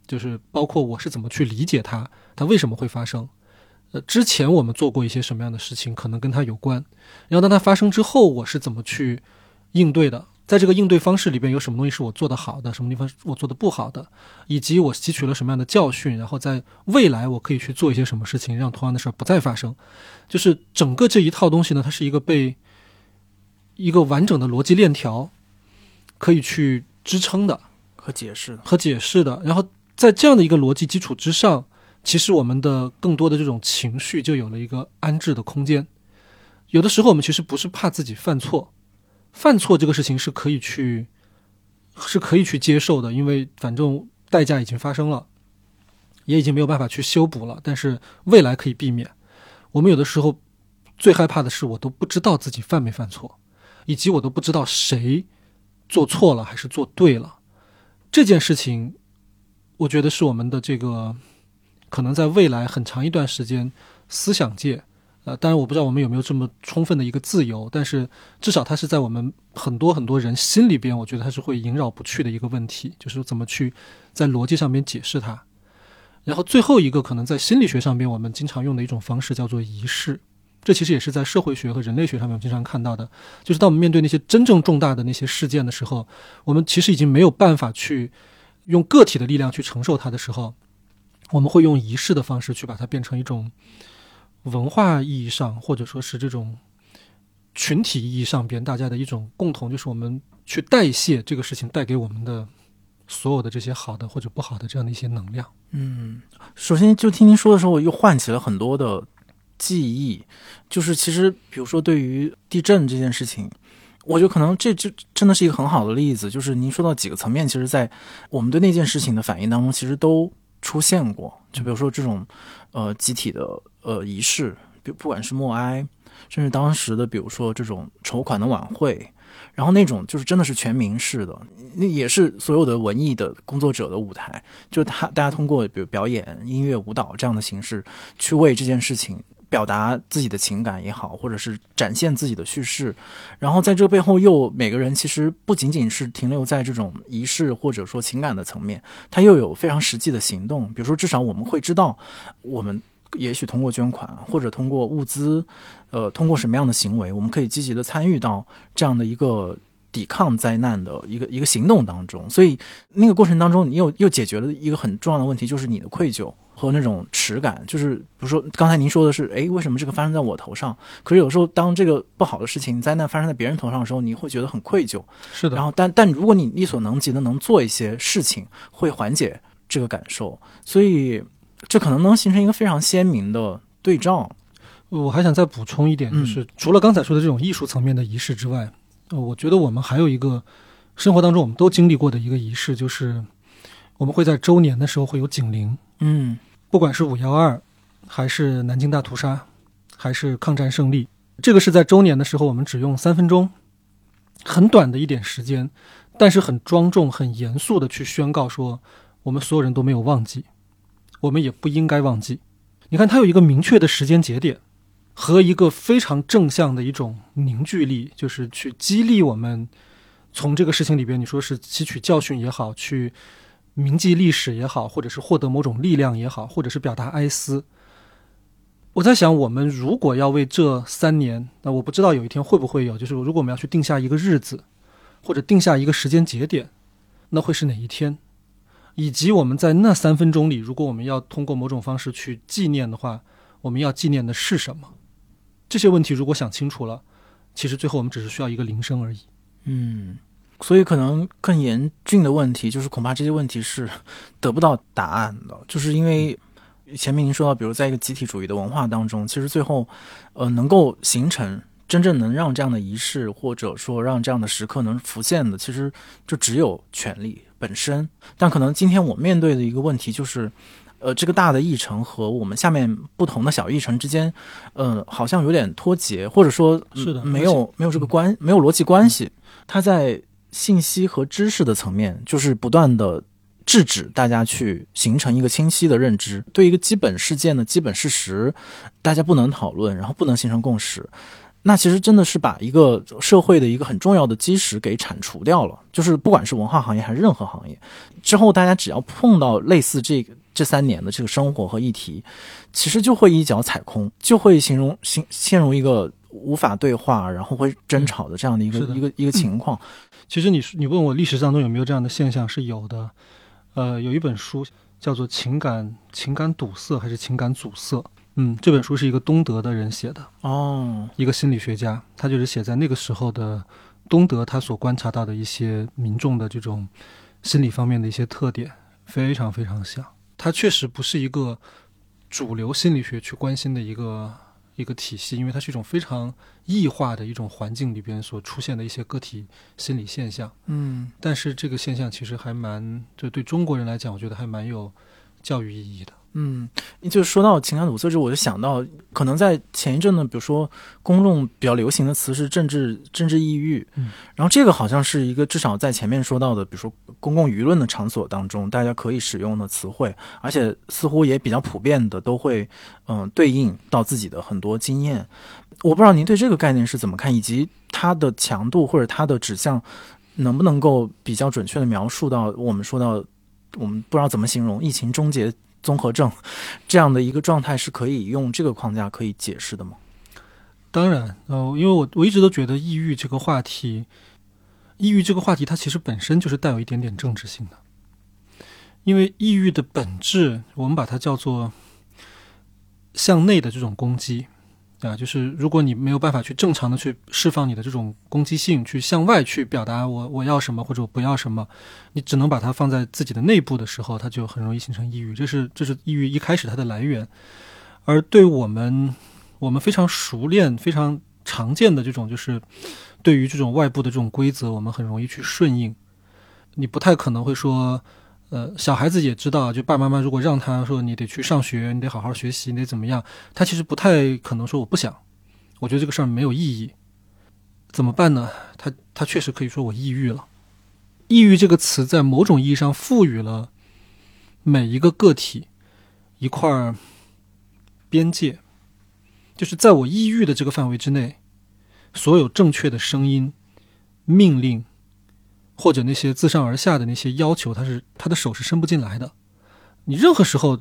[0.05, 3.29] 就是包括我是怎么去理解它，它为什么会发生。
[3.91, 6.83] 呃，之前我们做过一些什么样的事情，可能跟它有关。
[7.27, 9.21] 然后当它发生之后，我是怎么去
[9.71, 10.25] 应对的？
[10.49, 14.07] 在这个应对方式里边，有什么东西是我做的好的，什么地方是我做的不好的，
[14.47, 19.75] 以及我吸取了什么样的教训，然后在未来我可以去做一些什么事情，让同样的事儿不再发生。
[20.27, 22.55] 就是整个这一套东西呢，它是一个被
[23.75, 25.29] 一个完整的逻辑链条
[26.17, 27.61] 可以去支撑的。
[27.95, 28.63] 和解释的。
[28.65, 29.39] 和解释的。
[29.45, 29.63] 然后
[29.95, 31.65] 在这样的一个逻辑基础之上，
[32.03, 35.85] 其实我们的更多的这种情绪就有了一个安置的空间。
[36.69, 38.73] 有的时候我们其实不是怕自己犯错，
[39.31, 41.07] 犯错这个事情是可以去
[41.97, 45.27] 是可以去接受的，因为反正代价已经发生了，
[46.25, 47.59] 也已经没有办法去修补了。
[47.63, 49.09] 但是未来可以避免。
[49.71, 50.39] 我们有的时候
[50.97, 53.39] 最害怕的是，我都不知道自己犯没犯错，
[53.85, 55.25] 以及我都不知道谁
[55.87, 57.39] 做错了还是做对了。
[58.11, 58.95] 这件事情，
[59.77, 61.15] 我觉得是我们的这个
[61.89, 63.71] 可能在未来很长一段时间
[64.07, 64.83] 思想界，
[65.29, 68.09] 呃，当然我不知道我们有没有这么充分的一个自由，但是
[68.41, 73.71] 至少它是在我们很多很多人心里边，我觉得它是会萦绕不去的一个问题，就是怎么去
[74.11, 75.43] 在逻辑上面解释它。
[76.23, 80.19] 然后最后一个可能在心理学上边我们经常用的一种方式叫做仪式，
[80.63, 83.07] 这其实也是在社会学和人类学上面我经常看到的，
[83.43, 86.07] 就是当我们面对那些真正重大的那些事件的时候，
[86.43, 88.11] 我们其实已经没有办法去
[88.65, 90.55] 用个体的力量去承受它的时候，
[91.29, 93.51] 我们会用仪式的方式去把它变成一种
[94.43, 96.57] 文化意义上，或者说是这种
[97.53, 102.47] 群体意义上边大家的一种共同，就是我们去代谢这个事情带给我们的
[103.07, 105.45] 所有的这些好的或者不好的这样的一些能量。
[105.71, 106.21] 嗯，
[106.55, 109.05] 首先就听您说的时候，我又唤起了很多的
[109.57, 110.23] 记忆。
[110.69, 113.49] 就是其实，比如说对于地震这件事情，
[114.05, 116.29] 我觉得可能这这真的是一个很好的例子。
[116.29, 117.89] 就是您说到几个层面，其实，在
[118.29, 120.31] 我们对那件事情的反应当中，其实都
[120.61, 121.33] 出现过。
[121.51, 122.25] 就比如说这种
[122.71, 123.47] 呃集体的
[123.81, 125.85] 呃仪式，比不管是默哀，
[126.29, 129.11] 甚至当时的比如说这种筹款的晚会。
[129.53, 131.37] 然后那种就是真的是全民式的，
[131.75, 134.41] 那也是所有的文艺的工作者的舞台，
[134.71, 137.83] 就他大家通过比如表演、音乐、舞蹈这样的形式，
[138.17, 142.95] 去为这件事情表达自己的情感也好，或者是展现自己的叙事。
[143.39, 148.81] 然后在这背后，又每个人其实不仅仅是停留在这种仪式或者说情感的层面，
[149.11, 150.67] 他又有非常实际的行动。
[150.73, 151.97] 比如说，至少我们会知道，
[152.41, 152.81] 我们
[153.17, 155.45] 也许通过捐款或者通过物资。
[155.91, 158.45] 呃，通过什么样的行为，我们可以积极的参与到
[158.75, 159.57] 这样的一个
[159.91, 162.29] 抵抗灾难的一个一个行动当中。
[162.29, 162.55] 所以
[162.93, 167.63] 那个过程当中，你又又解决了一个很重要的问题，就是你的愧疚和那种耻感。
[167.65, 170.75] 就是比如说刚才您说的是，哎，为什么这个发生在我头上？
[171.03, 175.01] 可是有时候当这个不好的事情、灾难发生在别人头上的时候，你会觉得很愧疚。
[175.33, 175.55] 是的。
[175.55, 179.39] 然后，但但如果你力所能及的能做一些事情，会缓解
[179.69, 180.37] 这个感受。
[180.65, 181.23] 所以
[181.67, 184.29] 这可能能形成一个非常鲜明的对照。
[184.89, 188.71] 我还想再补充一点，就是除了刚才说的这种艺术层面的仪式之外，
[189.09, 190.41] 呃，我觉得我们还有一个
[190.95, 193.23] 生活当中我们都经历过的一个仪式，就是
[193.97, 195.77] 我们会在周年的时候会有警铃。
[195.99, 196.39] 嗯，
[196.71, 197.59] 不管是五幺二，
[198.07, 199.47] 还是南京大屠杀，
[199.97, 201.07] 还是抗战胜利，
[201.41, 203.49] 这个是在周年的时候，我们只用三分钟，
[204.43, 205.71] 很短的一点时间，
[206.17, 208.81] 但是很庄重、很严肃的去宣告说，
[209.23, 210.45] 我们所有人都没有忘记，
[211.21, 212.39] 我们也不应该忘记。
[212.89, 214.59] 你看，它有一个明确的时间节点，
[215.15, 219.67] 和一个非常正向的一种凝聚力，就是去激励我们
[220.31, 223.11] 从这个事情里边，你说是吸取教训也好，去
[223.79, 227.63] 铭记历史也好，或者是获得某种力量也好，或者是表达哀思。
[228.93, 234.63] 我在想，我们如果要为这三年，那我不知道有一天会不会有，就是如果我们要去定下一个日子，
[235.23, 236.69] 或者定下一个时间节点，
[237.29, 238.17] 那会是哪一天？
[238.95, 243.21] 以及我们在那三分钟里，如果我们要通过某种方式去纪念的话，
[243.61, 244.95] 我们要纪念的是什么？
[245.69, 247.03] 这些问题如果想清楚了，
[247.53, 249.19] 其实最后我们只是需要一个铃声而已。
[249.65, 250.17] 嗯，
[250.61, 253.89] 所以可能更严峻的问题就是，恐怕这些问题是
[254.39, 256.37] 得不到答案的，就是因为
[256.95, 259.87] 前面您说到，比如在一个集体主义的文化当中，其实最后，
[260.33, 265.91] 呃，能够形成真正能让这样的仪式或者说让这样的时刻能浮现的，其实
[266.27, 268.07] 就只有权力本身。
[268.37, 270.51] 但可能今天我面对的一个问题就是。
[271.01, 274.33] 呃，这个大的议程和我们下面不同的小议程之间，
[274.73, 279.31] 呃，好像有点脱节，或者说是的没有没有这个关，没有逻辑关系。
[279.65, 280.21] 它在
[280.51, 283.23] 信息和知识的层面，就是不断的
[283.65, 288.53] 制止大家去形成一个清晰的认知，对一个基本事件的基本事实，
[289.01, 291.07] 大家不能讨论，然后不能形成共识。
[291.61, 297.77] 那其实真的是把一个社会的一个很重要的基石给铲除掉了，就是不管是文化行业还是任何行业，
[298.23, 302.23] 之后大家只要碰到类似这个这三年的这个生活和议题，
[302.71, 308.95] 其实就会一脚踩空，就会形容陷陷入一个无法对话，然后会争吵的这样的一个的。
[308.95, 309.77] 一个一个情况。
[310.29, 313.09] 其实你你问我历史当中有没有这样的现象，是有的。
[313.73, 314.63] 呃，有一本书
[314.99, 317.97] 叫做《情感情感堵塞》还是《情感阻塞》？
[318.35, 323.65] 嗯，这本书是一个东德的人写的，哦，一个心理学家，他就是写在那个时候的
[324.07, 326.87] 东德，他所观察到的一些民众的这种
[327.41, 328.71] 心理方面的一些特点，
[329.05, 330.05] 非常非常像。
[330.37, 331.57] 他确实不是一个
[332.29, 334.31] 主流心理学去关心的一个
[334.81, 336.33] 一个体系，因为它是一种非常
[336.65, 339.45] 异化的一种环境里边所出现的一些个体
[339.77, 340.51] 心理现象。
[340.65, 344.91] 嗯但是这个现象其实还蛮，就对中国人来讲，我觉得还蛮有
[345.41, 346.13] 教育意义的。
[346.33, 346.69] 嗯，
[347.09, 350.69] 就是说到情感堵塞之后，我就想到，可能在前一阵呢，比如说
[351.01, 362.67] 公众比较流行的词是政治政治抑郁，嗯，然后这个好像是一个至少在前面说到的，比如说公共舆论的场所当中，大家可以使用的词汇，而且似乎也比较普遍的都会
[363.07, 365.27] 嗯、对应到自己的很多经验。
[365.81, 369.81] 我不知道您对这个概念是怎么看，以及它的强度或者它的指向
[370.35, 373.23] 能不能够比较准确的描述到我们说到
[373.77, 375.51] 我们不知道怎么形容疫情终结
[375.81, 376.31] 综合症
[376.87, 379.97] 这样的一个状态是可以用这个框架可以解释的吗？
[380.91, 384.05] 当然，呃，因为我我一直都觉得抑郁这个话题，
[384.97, 387.77] 抑郁这个话题它其实本身就是带有一点点政治性的，
[389.03, 391.71] 因为抑郁的本质，我们把它叫做
[393.13, 394.47] 向内的这种攻击
[395.01, 401.67] 啊，就是如果你没有办法去正常的去释放你的这种攻击性，去向外去表达我我要什么或者我不要什么，
[402.13, 407.27] 你只能把它放在自己的内部的时候，它就很容易形成抑郁，这是这是抑郁一开始它的来源，
[408.05, 409.15] 而对我们。
[409.59, 412.61] 我们非常熟练、非常常见的这种，就是
[413.21, 415.93] 对于这种外部的这种规则，我们很容易去顺应。
[416.75, 418.01] 你不太可能会说，
[418.49, 423.23] 呃，小孩子也知道，就爸爸妈妈如果让他说你得去上学，你得好好学习，你得怎么样，
[423.53, 425.15] 他其实不太可能说我不想，
[425.79, 426.91] 我觉得这个事儿没有意义，
[427.91, 428.49] 怎么办呢？
[428.77, 430.45] 他他确实可以说我抑郁了。
[431.27, 433.69] 抑郁这个词在某种意义上赋予了
[434.63, 435.67] 每一个个体
[436.39, 436.95] 一块儿
[438.09, 438.59] 边界。
[439.55, 441.35] 就是在我抑郁的这个范围之内，
[442.13, 443.51] 所有正确的声音、
[444.23, 444.85] 命令，
[445.81, 449.31] 或者那些自上而下的那些要求，他是他的手是伸不进来的。
[450.03, 450.77] 你任何时候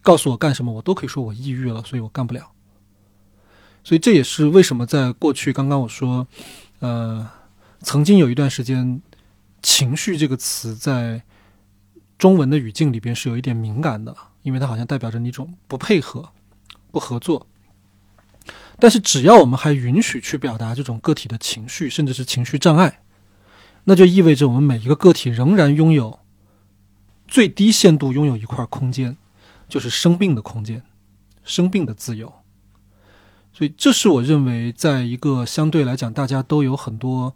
[0.00, 2.52] 告诉我干什么，我都可以说我抑郁了，所以我干不了。
[3.82, 6.28] 所以这也是为什么在过去，刚刚我说，
[6.78, 7.28] 呃，
[7.80, 9.02] 曾经有一段时间，
[9.60, 11.22] 情绪这个词在
[12.16, 16.28] 中文的语境里边是有一点敏感的，因为它好像代表着你一种不配合、
[16.92, 17.48] 不合作。
[18.78, 23.00] 但是，只要我们还允许去表达这种个体的情绪，甚至是情绪障碍，
[23.88, 26.18] 那就意味着我们每一个个体仍然拥有
[27.26, 29.16] 最低限度拥有一块空间，
[29.66, 30.82] 就是生病的空间，
[31.42, 32.30] 生病的自由。
[33.50, 37.34] 所以，这是我认为，在一个相对来讲大家都有很多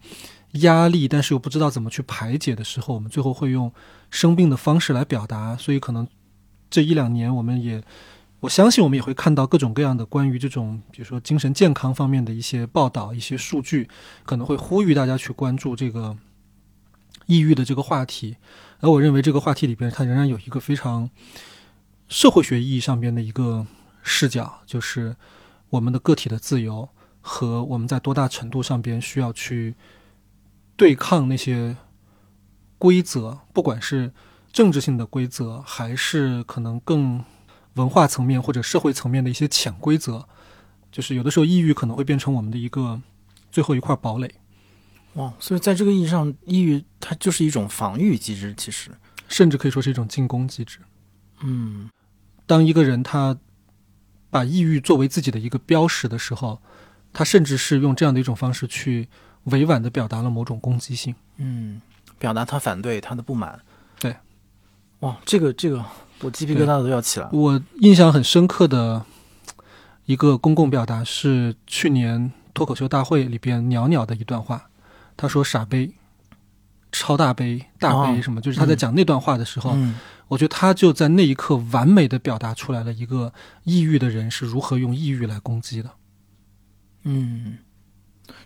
[0.60, 3.72] 压力，但是又不知道怎么去排解的时候，我们最后会用
[4.10, 5.56] 生病的方式来表达。
[5.56, 6.06] 所以，可能
[6.68, 7.82] 这一两年我们也。
[8.40, 13.88] 我相信我们也会看到各种各样的关于这种，比如说精神健康方面的一些报道、一些数据，
[14.24, 16.14] 可能会呼吁大家去关注这个
[17.26, 18.36] 抑郁的这个话题，
[18.80, 21.08] 而我认为这个话题里边，它仍然有一个非常
[22.08, 23.66] 社会学意义上边的一个
[24.02, 25.16] 视角，就是
[25.70, 26.88] 我们的个体的自由
[27.20, 29.74] 和我们在多大程度上边需要去
[30.76, 31.76] 对抗那些
[32.78, 34.12] 规则，不管是
[34.52, 37.24] 政治性的规则，还是可能更
[37.74, 40.26] 文化层面或者社会层面的一些潜规则，
[40.90, 43.00] 就是有的时候抑郁可能会变成我们的一个
[43.50, 44.34] 最后一块堡垒。
[45.14, 48.90] 哇，所以在这个意义上，抑郁它就是一种防御机制，其实，
[49.28, 50.78] 甚至可以说是一种进攻机制。
[51.42, 51.90] 嗯
[52.46, 53.36] 当一个人他
[54.30, 56.60] 把抑郁作为自己的一个标识的时候，
[57.12, 59.08] 他甚至是用这样的一种方式去
[59.44, 61.14] 委婉的表达了某种攻击性。
[61.36, 61.80] 嗯，
[62.18, 63.60] 表达他反对他的不满。
[63.98, 64.16] 对，
[65.00, 65.84] 哇，这个这个，
[66.20, 67.32] 我鸡皮疙瘩都要起来了。
[67.32, 69.04] 我印象很深刻的
[70.06, 74.70] 一个公共表达是去年脱口秀大会里边鸟鸟的一段话，
[75.22, 75.94] 他说“傻杯”。
[76.94, 79.94] 超大杯、大杯哦什么，就是他在讲那段话的时候，嗯
[80.28, 83.32] 我觉得他就在那一刻完美的表达出来了一个
[83.64, 85.90] 抑郁的人是如何用抑郁来攻击的。
[87.04, 87.56] 嗯，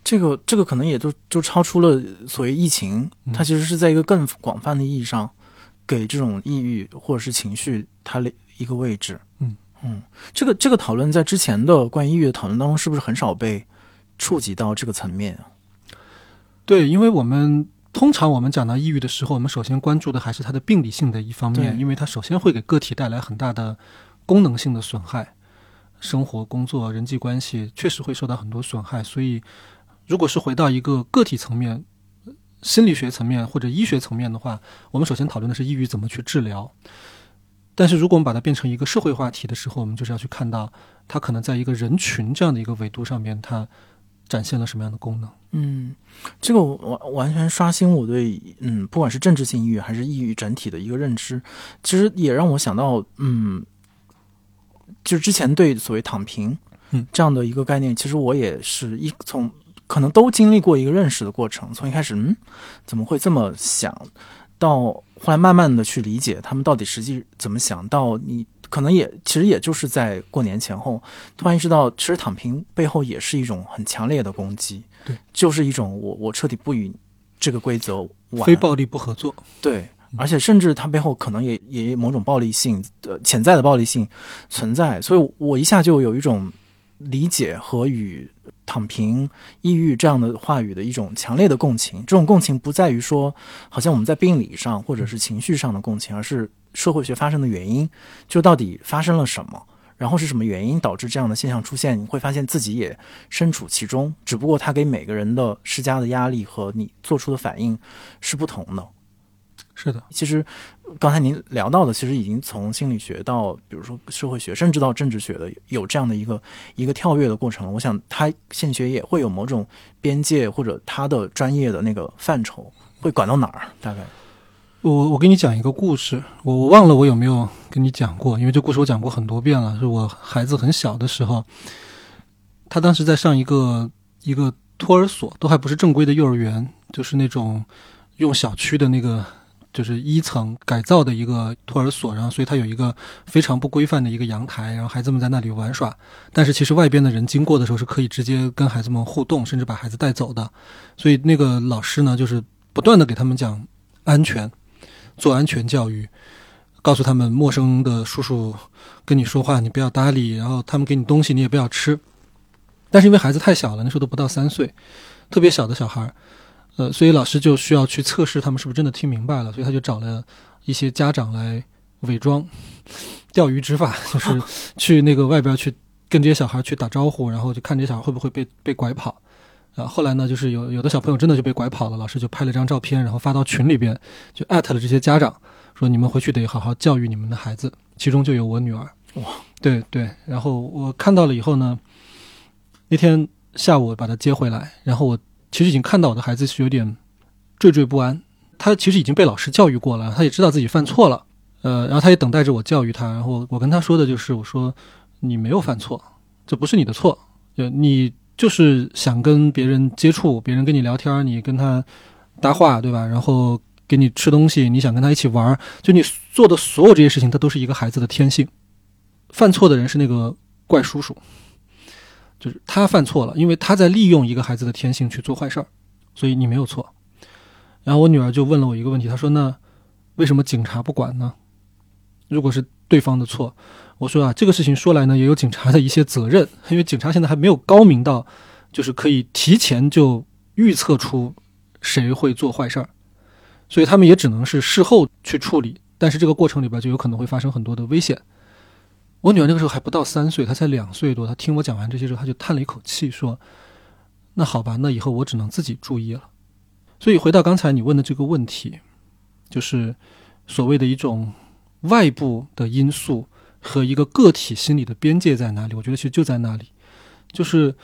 [0.05, 5.29] 这个这个可能也就就超出了所谓疫情，嗯它其实是在一个更广泛的意义上，
[5.85, 9.21] 给这种抑郁或者是情绪它的一个位置。
[9.41, 10.01] 嗯嗯，
[10.33, 13.67] 这个这个讨论在之前的关于抑郁的讨论当中，是不是很少被
[14.19, 15.51] 触及到这个层面啊？
[16.67, 23.79] 对，因为我们通常我们讲到抑郁的时候，我们首先关注的还是它的病理性的一方面，因为它首先会给个体带来很大的
[24.27, 25.35] 功能性的损害，
[26.01, 29.01] 生活、工作、人际关系确实会受到很多损害。
[29.01, 29.41] 所以，
[30.07, 31.85] 如果是回到一个个体层面、
[32.63, 34.61] 心理学层面或者医学层面的话，
[34.91, 36.73] 我们首先讨论的是抑郁怎么去治疗。
[37.77, 40.73] 但是，如果我们把它变成一个社会话题的时候，我们就是要去看到
[41.07, 43.69] 它可能在一个人群这样的一个维度上面，它
[44.29, 45.31] 展现了什么样的功能。
[45.53, 45.95] 嗯，
[46.41, 51.41] 这个完完全刷新我对嗯，不管是政治性抑郁还是抑郁整体的一个认知，
[51.83, 53.65] 其实也让我想到，嗯，
[55.03, 56.59] 就是之前对所谓躺平，
[56.91, 59.51] 嗯，这样的一个概念，其实我也是一从
[59.87, 62.37] 可能都经历过一个认识的过程，从一开始嗯
[62.85, 63.97] 怎么会这么想，
[64.59, 71.03] 到后来慢慢的去理解他们到底实际怎么想，到你可能也其实也就是在过年前后，
[71.37, 76.93] 突然意识到，其实躺平背后也是一种很强烈的攻击，对，就是一种我我彻底不与
[77.39, 79.35] 这个规则玩，非暴力不合作。
[79.61, 84.07] 对，而且甚至它背后可能也也有某种暴力性，呃，潜在的暴力性
[84.49, 86.53] 存在，所以我一下就有一种
[86.99, 88.29] 理解和与
[88.65, 89.29] 躺平、
[89.61, 92.01] 抑郁这样的话语的一种强烈的共情。
[92.01, 93.35] 这种共情不在于说，
[93.69, 97.89] 好像我们在病理上或者是情绪上的共情，而是社会学发生的原因，
[98.29, 99.67] 就到底发生了什么。
[99.97, 101.99] 然后是什么原因导致这样的现象出现？
[101.99, 102.97] 你会发现自己也
[103.31, 107.79] 身处其中，只不过它给每个人的施加的压力和你做出的反应
[108.21, 108.87] 是不同的。
[109.75, 110.45] 是的，其实
[110.99, 116.43] 刚才您聊到的，其实已经从心理学到比如说社会学，甚至到政治学的，有这样的一个
[116.75, 117.73] 一个跳跃的过程了。
[117.73, 119.67] 我想，它心理学也会有某种
[120.03, 122.71] 边界，或者它的专业的那个范畴
[123.01, 123.69] 会管到哪儿？
[123.81, 124.05] 大概
[124.87, 129.77] 我我给你讲一个故事，我我忘了我有没有跟你讲过，因为这故事我讲过很多遍了。
[129.81, 131.45] 是我孩子很小的时候，
[132.69, 133.91] 他当时在上一个
[134.23, 137.65] 一个托儿所，都还不是正规的幼儿园，就是那种
[138.19, 139.27] 用小区的那个
[139.73, 142.95] 就是一层改造的一个托儿所，然后所以它有一个
[143.27, 145.93] 非常不规范的一个阳台，然后孩子们在那里玩耍，
[146.33, 150.49] 但是其实外边的人经过的时候是可以直接跟孩子们互动，甚至把孩子带走的。
[150.97, 152.41] 所以那个老师呢，就是
[152.73, 153.67] 不断的给他们讲
[154.05, 154.49] 安全。
[155.17, 156.09] 做安全教育，
[156.83, 158.55] 告诉他们陌生的叔叔
[159.05, 161.99] 跟你说话你不要搭理，然后他们给你东西你也不要吃。
[162.91, 164.73] 但是因为孩子太小了，那时候都不到三岁，
[165.31, 166.15] 特别小的小孩儿，
[166.77, 170.23] 呃，所以老师就需要去测试他们是不是真的听明白了，所以他就找了
[170.65, 171.63] 一些家长来
[172.01, 172.47] 伪装
[173.33, 174.43] 钓鱼执法， 就是
[174.77, 175.75] 去那个外边去
[176.09, 179.21] 跟这些小孩去打招呼，然后就看这些小孩会不会被被拐跑。
[179.77, 183.99] 啊，后来呢，就是有有的小朋友真的就被拐跑了，老师就拍了张照片，然后发到群里边，
[184.33, 185.37] 就艾特了这些家长，
[185.75, 188.89] 说你们回去得好好教育你们的孩子，其中就有我女儿。
[189.17, 189.23] 哇，
[189.61, 191.79] 对对，然后我看到了以后呢，
[192.89, 195.19] 那天下午把她接回来，然后我
[195.53, 196.97] 其实已经看到我的孩子是有点
[197.59, 198.23] 惴惴不安，
[198.57, 201.23] 他其实已经被老师教育过了，他也知道自己犯错了，
[201.61, 204.75] 呃，然后他也等待着我教育他，然后我跟他说的就是，我说
[205.21, 206.03] 你没有犯错，
[206.47, 207.19] 这不是你的错，
[207.55, 208.15] 就你。
[208.37, 211.85] 就是想跟别人接触，别人跟你聊天，你跟他
[212.41, 213.07] 搭话，对吧？
[213.07, 218.47] 然后给你吃东西，你想跟他一起玩，就你做的所有这些事情，它都是一个孩子的天性。
[219.31, 220.35] 犯错的人是那个
[220.67, 221.17] 怪叔叔，
[222.39, 225.67] 就是他犯错了，因为他在利用一个孩子的天性去做坏事儿，
[226.15, 226.87] 所以你没有错。
[227.85, 229.57] 然后我女儿就问了我一个问题，她说：“那
[230.17, 231.33] 为什么警察不管呢？
[232.29, 233.57] 如果是对方的错？”
[233.99, 238.27] 我说：“啊，这个事情说来呢，也有警察的一些责任， 因为警察现在还没有高明到，
[238.71, 240.25] 就是可以提前就
[240.57, 241.35] 预测出
[241.81, 242.89] 谁会做坏事儿，
[243.69, 245.81] 所以他们也只能是事后去处理。
[245.99, 248.21] 但是这个过程里边就有可能会发生很多的危险。”
[249.23, 251.27] 我女儿那个时候还不到三岁，她才两岁多。
[251.27, 253.41] 她听我讲完这些之后，她就叹了一口气，说
[254.35, 256.29] ：“那好吧，那以后我只能自己注意了。”
[257.01, 258.79] 所以回到刚才你问的这个问题，
[259.49, 259.97] 就是
[260.47, 261.33] 所谓的一种
[261.81, 263.27] 外部的因素
[263.61, 265.75] 和一个个体心理的边界在哪里？
[265.75, 266.69] 我觉得其实就在那里，
[267.33, 267.75] 就是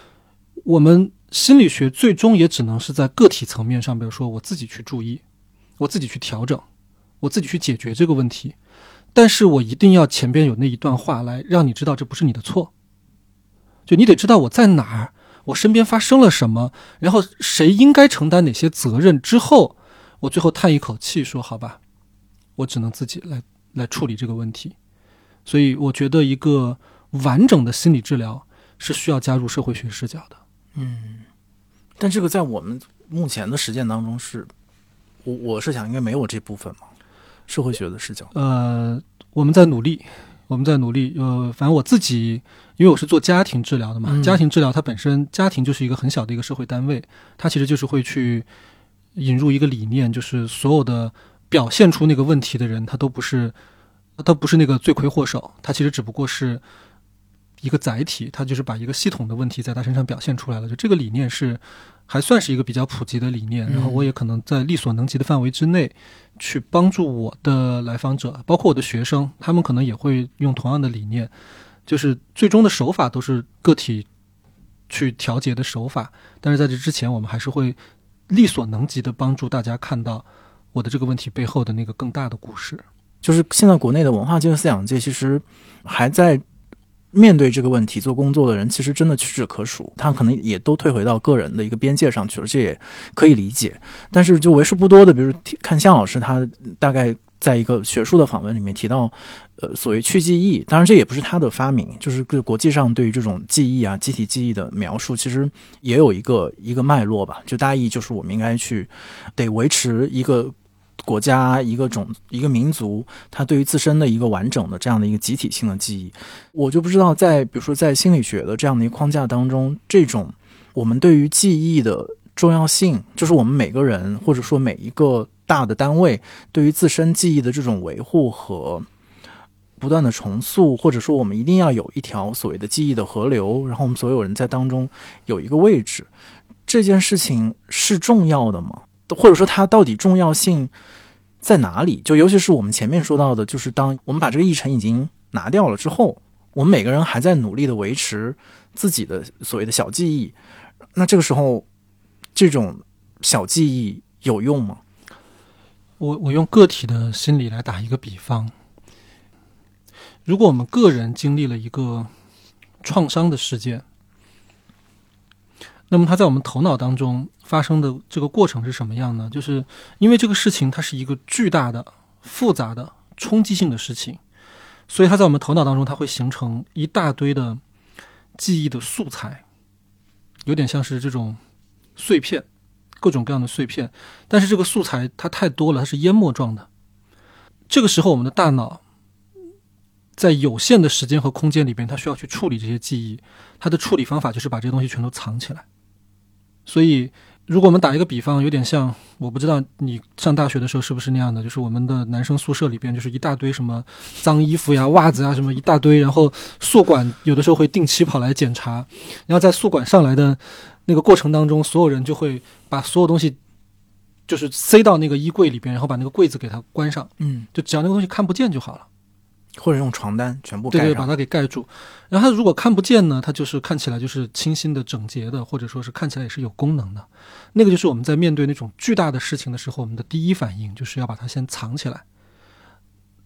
[0.65, 5.21] 我们心理学最终也只能是在个体层面上，比如说我自己去注意，
[5.79, 6.61] 我自己去调整，
[7.21, 8.55] 我自己去解决这个问题。
[9.13, 12.73] 但是我一定要前边有那一段话来让你知道这不是你的错，
[13.85, 15.13] 就你得知道我在哪儿，
[15.47, 19.21] 我身边发生了什么，然后谁应该承担哪些责任。
[19.21, 19.77] 之后，
[20.21, 21.81] 我最后叹一口气说：“好吧，
[22.57, 23.43] 我只能自己来
[23.75, 24.77] 来处理这个问题。”
[25.45, 26.79] 所以，我觉得一个
[27.11, 28.47] 完整的心理治疗
[28.79, 30.37] 是需要加入社会学视角的。
[30.75, 31.21] 嗯，
[31.99, 34.47] 但这个在我们目前的实践当中是，
[35.25, 36.89] 我我是想应该没有这部分嘛。
[37.45, 38.99] 社会学的视角，呃，
[39.33, 40.01] 我们在努力，
[40.47, 41.15] 我们在努力。
[41.19, 42.41] 呃，反正我自己，
[42.77, 47.03] 因为我是做家庭治疗的嘛，家庭治疗它本身，家庭就是一个很小的一个社会单位，
[47.37, 48.45] 它其实就是会去
[49.15, 51.13] 引入一个理念，就是所有的
[51.51, 53.53] 表现出那个问题的人，他都不是，
[54.23, 56.61] 他不是那个罪魁祸首，他其实只不过是
[57.61, 60.69] 一个载体，他就是把一个系统的问题在他身上表现出来了。
[60.69, 61.59] 就这个理念是。
[62.05, 65.91] 还算是一个比较普及的理念，然后我也可能在力所能及的范围之内，
[66.39, 71.31] 去帮助我的来访者，包括我的学生，他们可能也会用同样的理念，
[71.87, 74.07] 就是最终的手法都是个体
[74.91, 77.75] 去调节的手法，但是在这之前，我们还是会
[78.29, 80.23] 力所能及的帮助大家看到
[80.73, 82.79] 我的这个问题背后的那个更大的故事。
[83.23, 85.41] 就是现在国内的文化界和思想界其实
[85.83, 86.39] 还在。
[87.15, 89.93] 面对这个问题做工作的人，其实真的屈指可数。
[89.99, 92.81] 他可能也都退回到个人的一个边界上去了，这也
[93.13, 93.79] 可以理解。
[94.11, 96.49] 但是就为数不多的，比如看向老师，他
[96.79, 99.13] 大概在一个学术的访问里面提到，
[99.57, 105.47] 呃，所谓去记忆，当然这也不是他的发明，就是个国际上对于这种记忆啊、集体记忆的描述，其实
[105.83, 107.43] 也有一个一个脉络吧。
[107.45, 108.89] 就大意就是我们应该去
[109.37, 110.51] 得维持一个。
[111.05, 116.13] 国家一个种一个民族，它对于自身的一个完整的这样的一个集体性的记忆，
[116.53, 120.33] 我就不知道在比如说在心理学的这样的一个框架当中，这种
[120.75, 126.21] 我们对于记忆的重要性，就是我们每个人或者说每一个大的单位
[126.53, 128.81] 对于自身记忆的这种维护和
[129.79, 134.89] 不断的重塑，或者说我们一定要有一条所谓的记忆的河流，然后我们所有人在当中
[135.27, 136.07] 有一个位置，
[136.65, 138.83] 这件事情是重要的吗？
[139.11, 140.69] 或者说它到底重要性
[141.41, 142.01] 在哪里？
[142.05, 146.21] 就尤其是我们前面说到的，就是当我们把这个议程已经拿掉了之后，
[146.55, 148.35] 我们每个人还在努力的维持
[148.75, 150.33] 自己的所谓的小记忆，
[150.95, 151.67] 那这个时候
[152.35, 152.81] 这种
[153.21, 154.79] 小记忆有用吗？
[155.99, 158.51] 我我用个体的心理来打一个比方，
[160.25, 162.07] 如果我们个人经历了一个
[162.83, 163.85] 创伤的事件。
[165.93, 169.29] 那么它在我们头脑当中发生的这个过程是什么样呢？
[169.31, 169.63] 就是
[169.99, 171.85] 因为这个事情它是一个巨大的、
[172.23, 174.19] 复杂的、冲击性的事情，
[174.89, 177.59] 所以它在我们头脑当中它会形成一大堆的
[178.39, 179.45] 记忆的素材，
[180.47, 181.37] 有点像是这种
[181.95, 182.43] 碎片，
[182.99, 183.93] 各种各样的碎片。
[184.29, 186.71] 但是这个素材它太多了，它是淹没状的。
[187.69, 188.81] 这个时候，我们的大脑
[190.15, 193.21] 在有限的时间和空间里边，它需要去处理这些记忆，
[193.59, 195.67] 它的处理方法就是把这些东西全都藏起来。
[196.65, 197.11] 所以，
[197.47, 203.85] 如果我们打一个比方，有点像，我不知道你上大学的时候是不是那样的，就是我们的男生宿舍里边就是一大堆什么
[204.23, 208.87] 脏衣服呀、袜子啊什么一大堆，然后宿管有的时候会定期跑来检查，
[209.27, 210.39] 然后在宿管上来的
[210.87, 213.37] 那个过程当中，所有人就会把所有东西
[214.27, 218.87] 就是塞到那个衣柜里边，然后把那个柜子给它关上，嗯，就只要那个东西看不见就好了。
[219.59, 221.67] 或者用床单全部对对，把它给盖住。
[222.09, 227.07] 然后它如果看不见呢，它就是看起来就是清新的、整洁的，或者说是看起来也是有功能的。
[227.53, 232.05] 那个就是我们在面对那种巨大的事情的时候，我们的第一反应就是要把它先藏起来。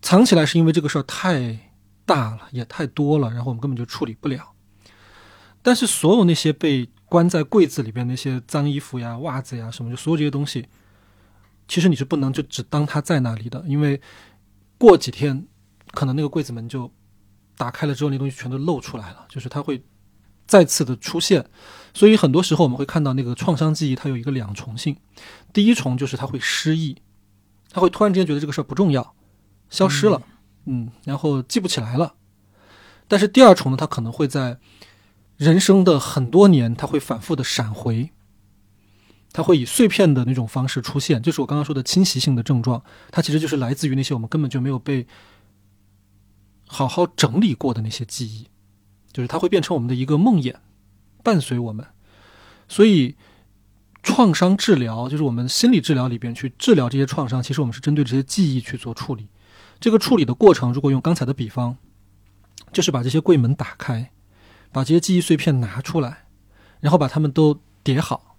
[0.03, 1.59] 藏起来是因为这个事儿太
[2.05, 4.53] 大了，也太多了，然后我们根本就处理不了。
[5.63, 10.67] 但是所有那些被关在柜子里边那些脏衣服呀、袜子呀什么，就所有这些东西，
[11.69, 14.01] 其实你是不能就只当它在那里的，因为
[14.77, 15.47] 过几天。
[15.97, 16.93] 可能那个柜子门就
[17.57, 19.83] 打开了之后，那东西全都露出来了，就是它会
[20.47, 21.49] 再次的出现。
[21.95, 24.95] 所以很多时候我们会看到那个创伤记忆，它有一个两重性。
[25.55, 26.95] 第一重就是它会失忆，
[27.71, 29.15] 它会突然之间觉得这个事儿不重要，
[29.71, 30.21] 消失了，
[30.67, 32.15] 嗯，然后记不起来了。
[33.09, 34.59] 但是第二重呢，它可能会在
[35.39, 38.11] 人生的很多年，它会反复的闪回，
[39.33, 45.07] 它会以碎片的那种方式出现，就是我刚刚说的侵袭性的症状，它其实就是来自于那些我们根本就没有被
[46.67, 48.49] 好好整理过的那些记忆，
[49.13, 50.55] 就是它会变成我们的一个梦魇，
[51.23, 51.87] 伴随我们。
[52.69, 53.17] 所以，
[54.03, 59.29] 创伤治疗就是我们心理治疗里边去治疗这些创伤，其实我们是针对这些记忆去做处理。
[59.79, 61.77] 这个处理的过程，如果用刚才的比方，
[62.73, 64.11] 就是把这些柜门打开，
[64.73, 66.27] 把这些记忆碎片拿出来，
[66.81, 68.37] 然后把它们都叠好，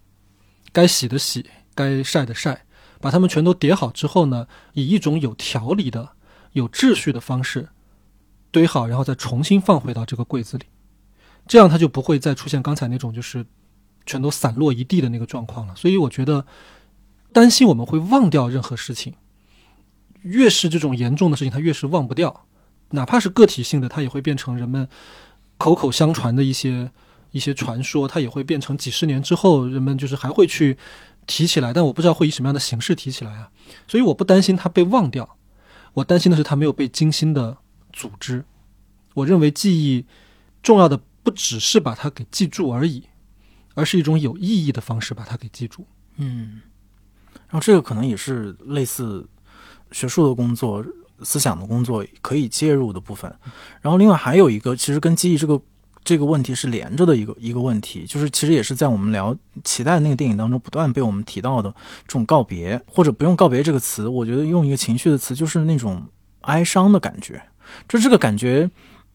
[0.72, 2.66] 该洗的洗，该晒的晒，
[3.00, 6.10] 把它们全都叠好之后呢，以一种有条理的、
[6.54, 7.70] 有秩序的方式
[8.58, 10.66] 堆好，然后再重新放回到这个柜子里，
[11.46, 13.46] 这样它就不会再出现刚才那种就是
[14.08, 15.76] 全都散落一地的那个状况了。
[15.76, 16.44] 所以我觉得，
[17.32, 19.14] 担心我们会忘掉任何事情，
[20.24, 22.48] 越是这种严重的事情，它越是忘不掉。
[22.90, 24.90] 哪怕是个体性的，它也会变成人们
[25.60, 26.90] 口口相传的一些
[27.30, 30.78] 一些传说，它也会变成几十年之后人们就是还会去
[31.28, 33.52] 提起来，但我不知道会以什么样的形式提起来啊。
[33.88, 35.38] 所以我不担心它被忘掉，
[35.94, 37.58] 我担心的是它没有被精心的
[37.98, 38.44] 组织。
[39.14, 40.06] 我认为记忆
[40.62, 43.04] 重要的不只是把它给记住而已，
[43.74, 45.86] 而是一种有意义的方式把它给记住。
[46.18, 46.62] 嗯，
[47.34, 49.28] 然后这个可能也是类似
[49.92, 50.86] 学术的工作。
[51.24, 53.28] 思想的工作可以介入的部分，
[53.82, 55.60] 然后另外还有一个，其实跟记忆这个
[56.04, 61.74] 这个问题是连着的一个一个问题，就是其实也是在我们聊期待那个电影当中不断被我们提到的
[62.08, 66.06] 这种告别，或者不用告别这个词，我觉得用一个情绪的词，就是那种
[66.42, 67.42] 哀伤的感觉，
[67.88, 68.70] 就这个感觉。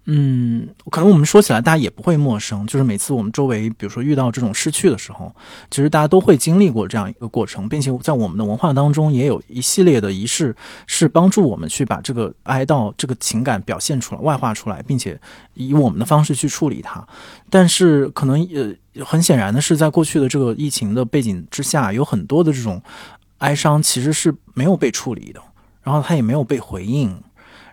[0.07, 2.67] 嗯，可能我们说起来，大家也不会陌生。
[2.67, 5.33] 就是每次我们周围，比如说遇到这种失去的时候，
[5.71, 10.57] 其实大家都会经历过这样一个过程，并且在我们的文化当中，也有一系列的仪式，
[10.89, 15.17] 是帮助我们去把这个哀悼这个情感表现出来、外化出来，并且
[15.55, 17.07] 以我们的方式去处理它。
[17.49, 22.83] 但是，可能呃，很显然的是，在过去的这个疫情的背景之下，有很多的这种
[23.39, 25.41] 哀伤其实是没有被处理的，
[25.85, 27.17] 然后它也没有被回应。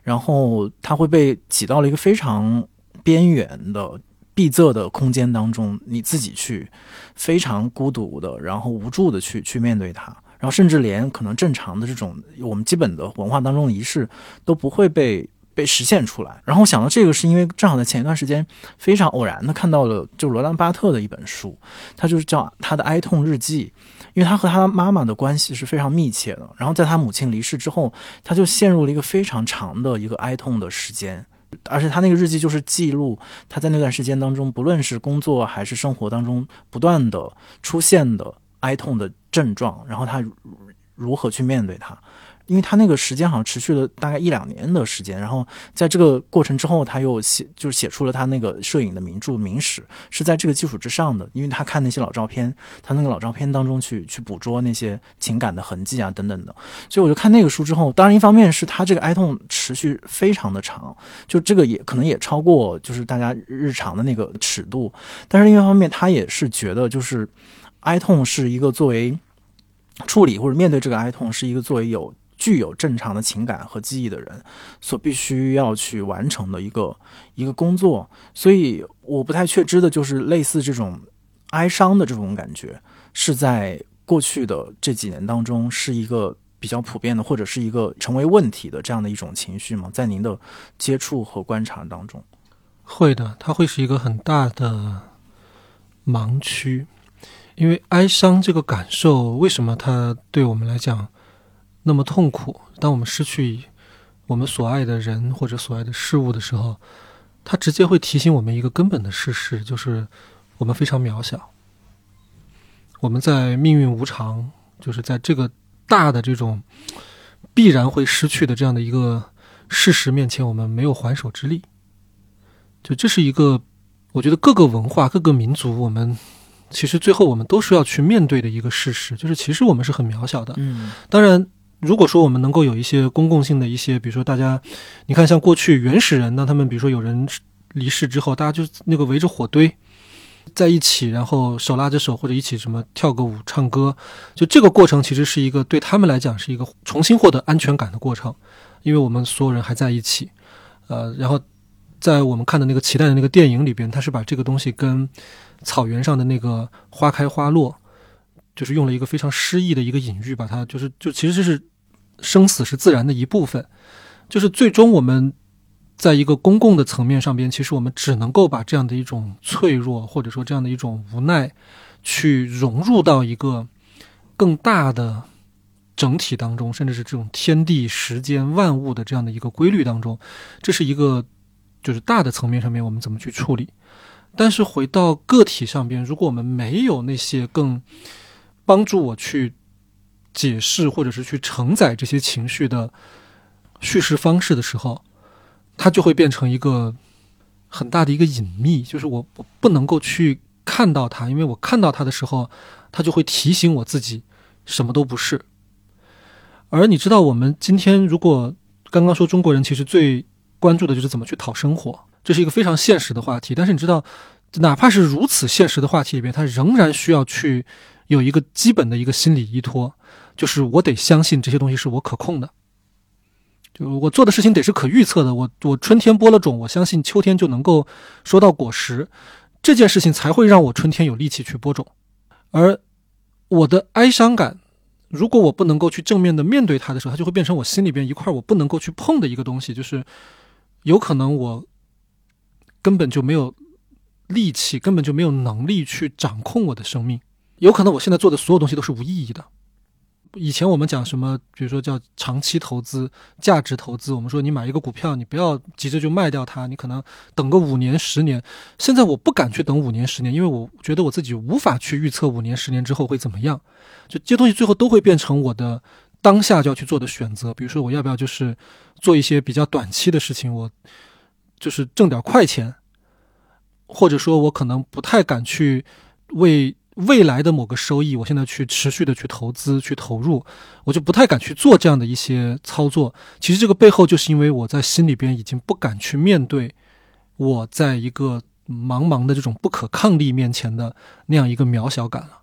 [0.10, 2.68] 然后他会被挤到了一个非常
[3.04, 4.02] 边缘的
[4.34, 6.68] 闭塞的空间当中，你自己去
[7.14, 10.06] 非常孤独的，然后无助的去去面对它，
[10.40, 14.10] 然后甚至连可能正常的这种我们基本的文化当中的仪式
[14.44, 16.42] 都不会被被实现出来。
[16.44, 18.44] 然后想到这个，是因为正好在前一段时间
[18.80, 21.56] 非常偶然的看到了，就罗兰巴特的一本书，
[21.96, 23.72] 它就是叫他的哀痛日记。
[24.20, 31.26] 因为他和他妈妈的关系是非常密切的，然后在他母亲离世之后，他就陷入了一个非常长的一个哀痛的时间，
[31.70, 33.18] 而且他那个日记就是记录
[33.48, 37.32] 他在那段时间当中，不论是工作还是生活当中不断的
[37.64, 40.22] 出现的哀痛的症状，然后他
[40.96, 41.98] 如何去面对他。
[42.50, 45.46] 因为他那个时间好像持续了大概一两年的时间，然后
[45.76, 51.30] 在这个过程之后，他又写就是写出了他那个摄影的名著《明史》，是在这个基础之上的。
[51.34, 56.56] 因为他看那些老照片，他那个老照片当中去去捕捉那些情感的痕迹啊等等的，
[56.90, 60.98] 所以我就看那个书之后，当然一方面是他这个哀痛持续非常的长，
[61.28, 64.92] 就这个也可能也超过就是大家日常的那个尺度，
[65.28, 67.30] 但是另一方面他也是觉得就是
[67.82, 69.16] 哀痛是一个作为
[70.08, 72.12] 处理或者面对这个哀痛是一个作为有。
[72.40, 74.42] 具有正常的情感和记忆的人，
[74.80, 76.98] 所必须要去完成的一个
[77.36, 80.98] 一个工作，所以我不太确知的就是类似这种
[81.50, 82.82] 哀伤的这种感觉，
[83.12, 89.90] 是在过去的这几年当中是一个比较普遍的，或者是一个成为问题的这样的一种情绪吗？
[89.94, 90.40] 在您的
[90.78, 92.24] 接触和观察当中，
[92.84, 95.02] 会的，它会是一个很大的
[96.08, 96.88] 盲区，
[97.56, 101.10] 因为哀伤这个感受，为什么它对我们来讲？
[101.90, 102.62] 那么痛苦。
[102.78, 103.64] 当我们失去
[104.28, 106.78] 我们所爱的人或者所爱的事物的时候，
[107.44, 110.08] 它直接会提醒我们一个根本的事实，就是
[110.60, 111.50] 我们非常渺小。
[113.00, 115.50] 我们在命运无常，就是在这个
[115.88, 116.62] 大的这种
[117.56, 119.32] 必然会失去的这样的一个
[119.68, 121.64] 事实面前，我们没有还手之力。
[122.84, 123.64] 就这是一个，
[124.12, 126.16] 我觉得各个文化、各个民族，我们
[126.70, 130.54] 其实最后我们都是要去面对的一个事实，就是其实我们是很渺小的。
[130.58, 131.48] 嗯，当然。
[131.80, 134.62] 如果说我们能够有一些公共性的一些，比如说大家，
[135.06, 137.28] 你看像过去原始人呢，他们比如说有人
[137.74, 139.76] 离世之后，大家就那个围着火堆
[140.54, 143.96] 在一起，然后手拉着手或者一起什么跳个舞、唱歌，
[144.36, 148.34] 就这个过程其实是一个对他们来讲是一个重新获得安全感的过程，
[148.84, 150.32] 因为我们所有人还在一起，
[150.88, 151.40] 呃，然后
[152.00, 155.08] 在我们看的那个期待的那个电影里边，他是把这个东西跟
[155.62, 157.76] 草原上的那个花开花落，
[158.60, 161.62] 就是用了一个非常诗意的一个隐喻，把它就是就其实这是
[162.20, 163.66] 生死是自然的一部分，
[164.28, 165.32] 就是最终我们
[165.96, 171.50] 在一个公共的层面上边，其实我们只能够把这样的一种脆弱或者说这样的一种无奈，
[172.04, 173.66] 去融入到一个
[174.36, 175.24] 更大的
[175.96, 180.20] 整体当中，甚至是这种天地时间万物的这样的一个规律当中，
[180.62, 181.26] 这是一个。
[181.82, 183.70] 就是大的层面上面，我们怎么去处理？
[184.36, 187.82] 但是回到个体上边，如果我们没有那些更
[188.70, 189.56] 帮助我去
[190.32, 192.94] 解释或者是去承载这些情绪的
[193.80, 195.04] 叙事方式的时候，
[195.76, 196.94] 它就会变成一个
[197.68, 199.26] 很大的一个隐秘，就是我
[199.60, 202.52] 不能够去看到它，因为我看到它的时候，
[202.92, 204.22] 它就会提醒我自己
[204.68, 205.42] 什么都不是。
[206.70, 208.54] 而你知道，我们今天如果
[208.92, 210.26] 刚刚说中国人其实最。
[210.62, 213.56] 关注的就是怎么去讨生活，这是一个非常现实的话题。
[213.56, 214.04] 但是你知道，
[214.56, 217.66] 哪怕是如此现实的话题里边，它仍然需要去
[218.10, 219.96] 有一个基本的一个心理依托，
[220.36, 222.50] 就是我得相信这些东西是我可控的，
[223.74, 225.34] 就我做的事情得是可预测的。
[225.34, 227.88] 我我春天播了种，我相信秋天就能够
[228.24, 229.08] 收到果实，
[229.64, 231.88] 这件事情才会让我春天有力气去播种。
[232.52, 232.80] 而
[233.48, 234.60] 我的哀伤感，
[235.08, 240.04] 如果我不能够去正面的面对它的时候，它就会变成我心里边一块我不能够去碰的一个东西，就是。
[240.84, 241.66] 有可能我
[242.82, 243.54] 根本就没有
[244.28, 247.20] 力气，根本就没有能力去掌控我的生命。
[247.60, 249.46] 有可能我现在做的所有东西都是无意义的。
[250.36, 257.02] 以前我们讲什么，比如说叫长期投资、价值投资，我们说你买一个股票，你不要急着就卖掉它，你可能
[257.34, 258.42] 等个五年、十年。
[258.78, 263.60] 现在我不敢去等五年、十年，因为我觉得我自己无法去预测五年、十年之后会怎么样。
[264.08, 265.82] 就这些东西最后都会变成我的。
[266.22, 268.54] 当下就要去做的选择，比如说我要不要就是
[269.00, 270.70] 做一些比较短期的事情，我
[271.58, 272.76] 就是挣点快钱，
[273.88, 275.86] 或者说我可能不太敢去
[276.34, 276.76] 为
[277.08, 280.46] 未来的某个收益，我现在去持续的去投资去投入，
[280.84, 283.14] 我就不太敢去做这样的一些操作。
[283.40, 286.76] 其实这个背后就是因为我在心里边已经不敢去面对
[287.38, 290.96] 我在一个茫茫的这种不可抗力面前的
[291.28, 292.42] 那样一个渺小感了。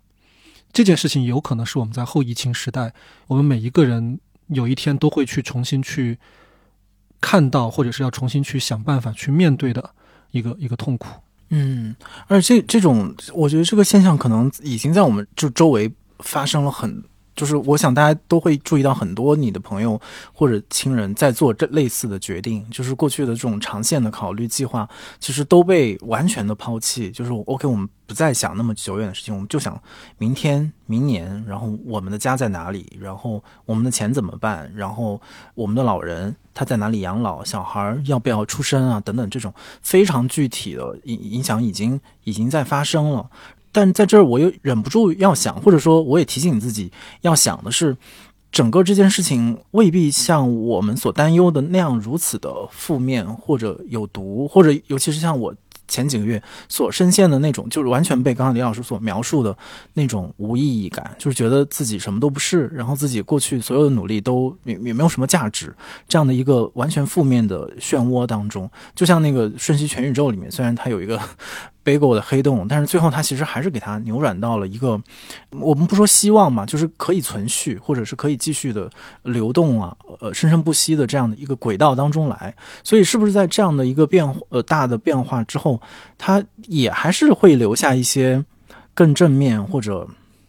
[0.73, 2.93] 这件事情有可能是我们在后疫情时代，
[3.27, 6.17] 我们每一个人有一天都会去重新去
[7.21, 9.91] 看到，或者是要重新去想办法去面对的
[10.31, 11.07] 一个一个痛苦。
[11.49, 11.95] 嗯，
[12.27, 17.03] 而且这种，我觉得这个现象可能已经在我们就周围发生了很。
[17.37, 20.01] 就是我想大家都会注意到很多你的朋友
[20.33, 27.11] 或者亲人在做这类似的决定，就是过去的这种长线的考虑计划，其实都被完全的抛弃。
[27.11, 29.79] 就是 OK，我们不再想那么久远的事情，我们就想
[30.17, 35.21] 明天、明年，然后我们的家在哪里，然后我们的钱怎么办，然后
[35.53, 43.29] 我们的老人他在哪里养老，小孩要不要出生啊，等等，这种非常具体的影影响已经已经在发生了。
[43.77, 47.95] 但在这儿，我又忍不住要想，或者说，我也提醒自己要想的是，
[48.51, 55.53] 整个这件事情未必像我们所担忧的那样如此的负面，或者有毒，或者尤其是像我。
[55.89, 59.57] 前几个月所深陷的那种，就是完全被刚刚李老师所描述的
[59.93, 65.73] 那种无意义感，就是觉得自己什么都不是，然后自己过去所有的努力都也也没有什么价值，
[66.05, 71.17] 这样的一个完全负面的漩涡当中，就像那个《瞬息全宇宙》里面，虽然它有一个。
[71.87, 75.01] 背过的黑洞，但是最后它其实还是给它扭转到了一个，
[75.51, 78.89] 我们不说希望嘛，就是可以存续或者是可以继续的
[79.23, 82.53] 流动啊，呃，生生不息的这样的一个轨道当中来。
[82.83, 85.79] 所以是不是在这样的一个变呃大的变化之后，
[86.17, 88.43] 它也还是会留下一些
[88.93, 90.05] 更正面或者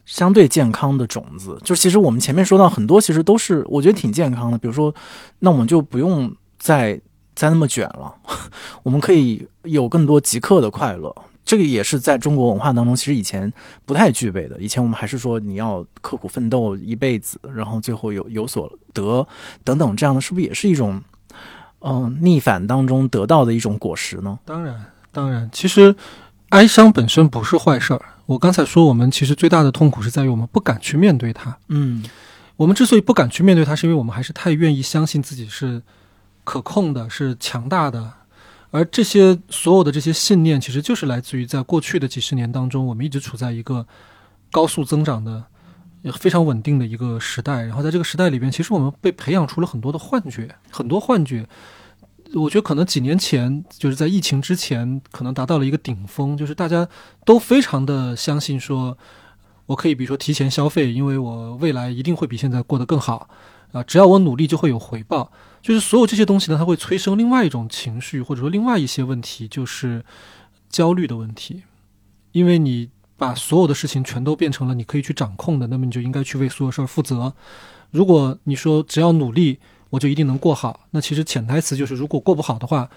[0.06, 1.56] 相对健康的种子？
[1.62, 4.58] 就其实我们前面说到很多，其实都是我觉得挺健康的。
[4.58, 4.92] 比如说，
[5.38, 7.00] 那我们就不用再
[7.36, 8.12] 再那么卷了，
[8.82, 11.14] 我们可以有更多即刻的快乐。
[11.48, 13.50] 这个也是在中国文化当中，其实以前
[13.86, 14.60] 不太具备的。
[14.60, 19.26] 以前我们还是说你要刻苦奋斗一辈子，然后最后有有所得
[19.64, 21.02] 等等，这样的是不是也是一种
[21.80, 24.38] 嗯逆反当中得到的一种果实呢？
[24.44, 25.96] 当然，当然，其实
[26.50, 28.02] 哀伤本身不是坏事儿。
[28.26, 31.56] 我刚才说，我们其实最大的痛苦是在于我们不敢去面对它。
[31.68, 32.04] 嗯，
[32.56, 35.80] 我们之所以不敢去面对它，是因为我们还是太愿意相信自己是
[36.44, 38.12] 可控的，是强大的。
[38.70, 43.86] 而这些所有的这些信念，其实就是来自于在过去的几十年当中，我们一直处在一个
[44.52, 45.42] 高速增长的、
[46.12, 47.62] 非常稳定的一个时代。
[47.62, 51.48] 然后在这个时代里边，其实我们被培养出了很多的幻觉，很多幻觉。
[52.34, 56.86] 我觉得可能几年前，就是在疫情之前，可能达到了一个顶峰，就是大家
[57.24, 58.98] 都非常的相信说，
[59.64, 63.30] 我可以比如说提前消费，因为我未来一定会比现在过得更好
[63.72, 65.32] 啊，只要我努力就会有回报。
[65.60, 70.04] 就是所有这些东西呢，它会催生另外一种情绪，或者说另外一些问题，就是
[70.68, 71.62] 焦虑的问题。
[72.32, 77.34] 因为你把所有的事情全都变成了你可以去掌控的，那么你就应该去为所有事儿负责。
[77.90, 79.58] 如果你说只要努力，
[79.90, 82.88] 我就一定能过好，那其实潜台词就是如果过不好的话，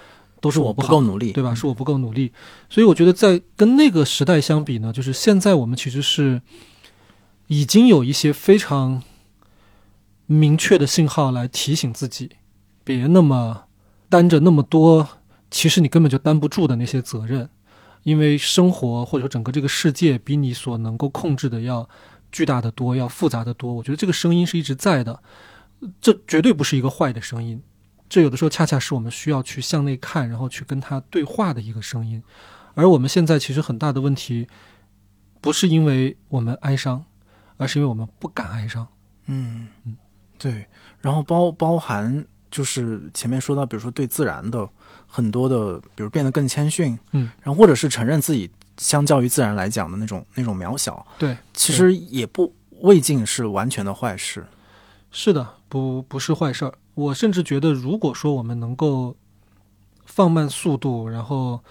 [0.42, 1.56] 都是我不够，努力，对吧？
[1.56, 2.32] 是我不够努力。
[2.70, 6.42] 所以我觉得在跟那个时代相比呢，就是现在我们其实是
[7.48, 9.02] 已经有一些非常
[10.26, 12.32] 明确的信号来提醒自己，
[12.98, 13.66] 别那么
[14.10, 15.08] 担着那么多，
[15.50, 17.50] 其实你根本就担不住的那些责任，
[18.04, 21.88] 因为生活或者说整个这个世界比你所能够控制的要
[22.32, 23.74] 巨大的多，要复杂的多。
[23.74, 25.22] 我觉得这个声音是一直在的，
[26.00, 27.62] 这绝对不是一个坏的声音。
[28.10, 32.22] 这有的时候恰恰是我们需要去向内看，然后去跟他对话的一个声音。
[32.74, 34.48] 而我们现在其实很大的问题，
[35.40, 37.06] 不是因为我们哀伤，
[37.58, 38.88] 而是因为我们不敢哀伤。
[39.28, 39.96] 嗯嗯，
[40.38, 40.66] 对，
[41.00, 44.68] 然后包包含就是前面说到，比如说对自然的
[45.08, 54.46] 很多的，比如变得更谦逊，嗯，然后或者是承认自己相较于自然来讲的那种那种渺小，对，其实也不未尽是完全的坏事。
[55.12, 56.74] 是的，不不是坏事儿。
[56.94, 59.16] 我甚至觉得，如果说我们能够
[60.06, 61.62] 放慢速度，然后